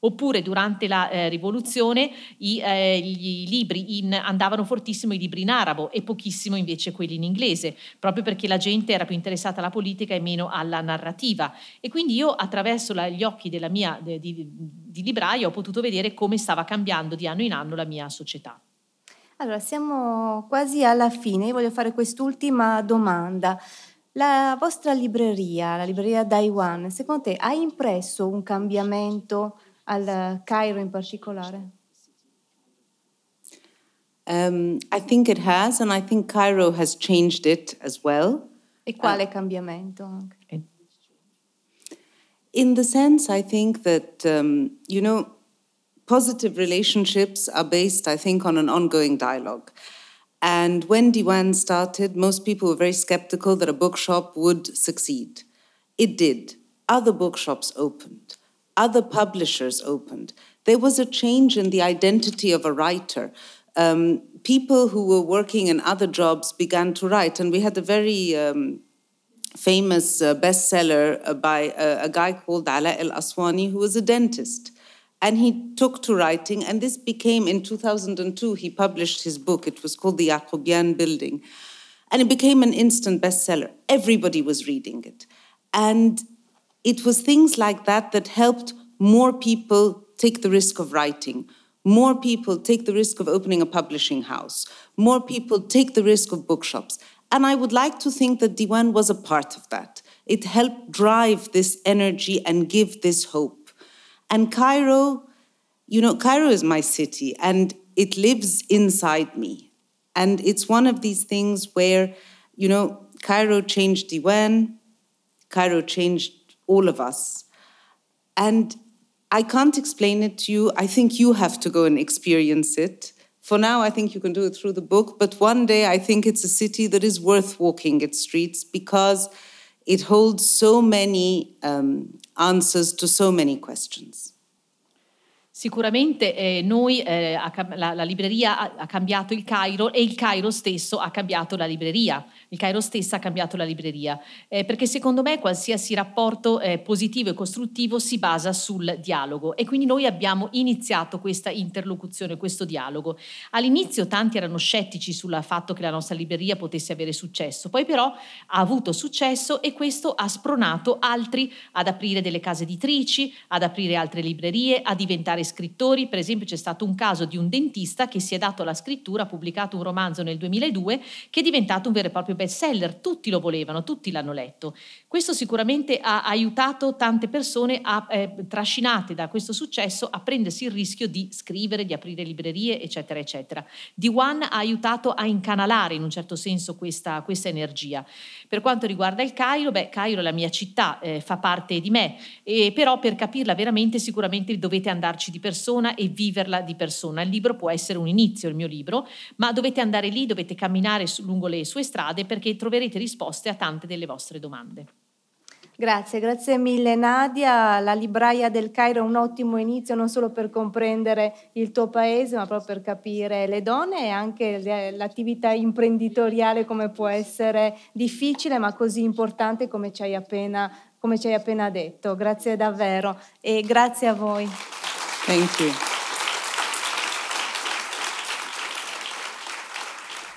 [0.00, 5.90] oppure durante la eh, rivoluzione i, eh, libri in, andavano fortissimo i libri in arabo
[5.90, 10.14] e pochissimo invece quelli in inglese, proprio perché la gente era più interessata alla politica
[10.14, 11.52] e meno alla narrativa.
[11.80, 15.80] E quindi io attraverso la, gli occhi della mia de, di, di libraia ho potuto
[15.80, 18.60] vedere come stava cambiando di anno in anno la mia società.
[19.36, 21.46] Allora, siamo quasi alla fine.
[21.46, 23.58] Io voglio fare quest'ultima domanda.
[24.12, 30.90] La vostra libreria, la libreria Daiwan, secondo te ha impresso un cambiamento al Cairo in
[30.90, 31.70] particolare?
[34.26, 38.48] Um, I think it has, and I think Cairo has changed it as well.
[38.86, 40.28] E quale uh, cambiamento?
[42.52, 45.32] In the sense, I think that, um, you know,
[46.06, 49.70] positive relationships are based, I think, on an ongoing dialogue.
[50.42, 55.42] And when Diwan started, most people were very skeptical that a bookshop would succeed.
[55.98, 56.56] It did.
[56.88, 58.36] Other bookshops opened,
[58.76, 60.32] other publishers opened.
[60.64, 63.32] There was a change in the identity of a writer.
[63.76, 67.82] Um, people who were working in other jobs began to write, and we had a
[67.82, 68.80] very um,
[69.56, 74.72] famous uh, bestseller by a, a guy called Ala El Aswani, who was a dentist.
[75.22, 79.66] And he took to writing, and this became in 2002, he published his book.
[79.66, 81.42] It was called The Yaqubian Building.
[82.10, 83.70] And it became an instant bestseller.
[83.88, 85.26] Everybody was reading it.
[85.74, 86.22] And
[86.84, 91.48] it was things like that that helped more people take the risk of writing.
[91.84, 94.66] More people take the risk of opening a publishing house.
[94.96, 96.98] More people take the risk of bookshops.
[97.32, 100.02] And I would like to think that Diwan was a part of that.
[100.26, 103.70] It helped drive this energy and give this hope.
[104.28, 105.24] And Cairo,
[105.86, 109.72] you know, Cairo is my city and it lives inside me.
[110.14, 112.14] And it's one of these things where,
[112.56, 114.74] you know, Cairo changed Diwan,
[115.48, 116.39] Cairo changed
[116.70, 117.44] all of us.
[118.36, 118.76] And
[119.32, 120.72] I can't explain it to you.
[120.76, 123.12] I think you have to go and experience it.
[123.40, 125.98] For now, I think you can do it through the book, but one day I
[125.98, 129.28] think it's a city that is worth walking its streets because
[129.86, 134.32] it holds so many um, answers to so many questions.
[135.50, 137.36] Sicuramente eh, noi, eh,
[137.74, 141.66] la, la, libreria ha, ha, cambiato il Cairo e il Cairo stesso ha cambiato la
[141.66, 142.24] libreria.
[142.52, 147.30] Il Cairo stesso ha cambiato la libreria, eh, perché secondo me qualsiasi rapporto eh, positivo
[147.30, 149.56] e costruttivo si basa sul dialogo.
[149.56, 153.16] E quindi noi abbiamo iniziato questa interlocuzione, questo dialogo.
[153.50, 158.06] All'inizio tanti erano scettici sul fatto che la nostra libreria potesse avere successo, poi però
[158.06, 163.94] ha avuto successo e questo ha spronato altri ad aprire delle case editrici, ad aprire
[163.94, 168.18] altre librerie, a diventare scrittori, per esempio c'è stato un caso di un dentista che
[168.18, 171.94] si è dato alla scrittura, ha pubblicato un romanzo nel 2002 che è diventato un
[171.94, 174.74] vero e proprio bestseller, tutti lo volevano, tutti l'hanno letto.
[175.06, 180.70] Questo sicuramente ha aiutato tante persone a, eh, trascinate da questo successo a prendersi il
[180.70, 183.62] rischio di scrivere, di aprire librerie, eccetera, eccetera.
[184.00, 188.06] D1 ha aiutato a incanalare in un certo senso questa, questa energia.
[188.50, 191.88] Per quanto riguarda il Cairo, beh, Cairo è la mia città, eh, fa parte di
[191.88, 197.22] me, e però per capirla veramente sicuramente dovete andarci di persona e viverla di persona.
[197.22, 201.04] Il libro può essere un inizio, il mio libro, ma dovete andare lì, dovete camminare
[201.18, 204.84] lungo le sue strade perché troverete risposte a tante delle vostre domande.
[205.80, 207.80] Grazie, grazie mille Nadia.
[207.80, 212.36] La libraia del Cairo è un ottimo inizio non solo per comprendere il tuo paese,
[212.36, 218.74] ma proprio per capire le donne e anche l'attività imprenditoriale come può essere difficile, ma
[218.74, 220.70] così importante come ci hai appena,
[221.16, 222.14] ci hai appena detto.
[222.14, 224.46] Grazie davvero e grazie a voi.
[225.24, 225.99] Thank you.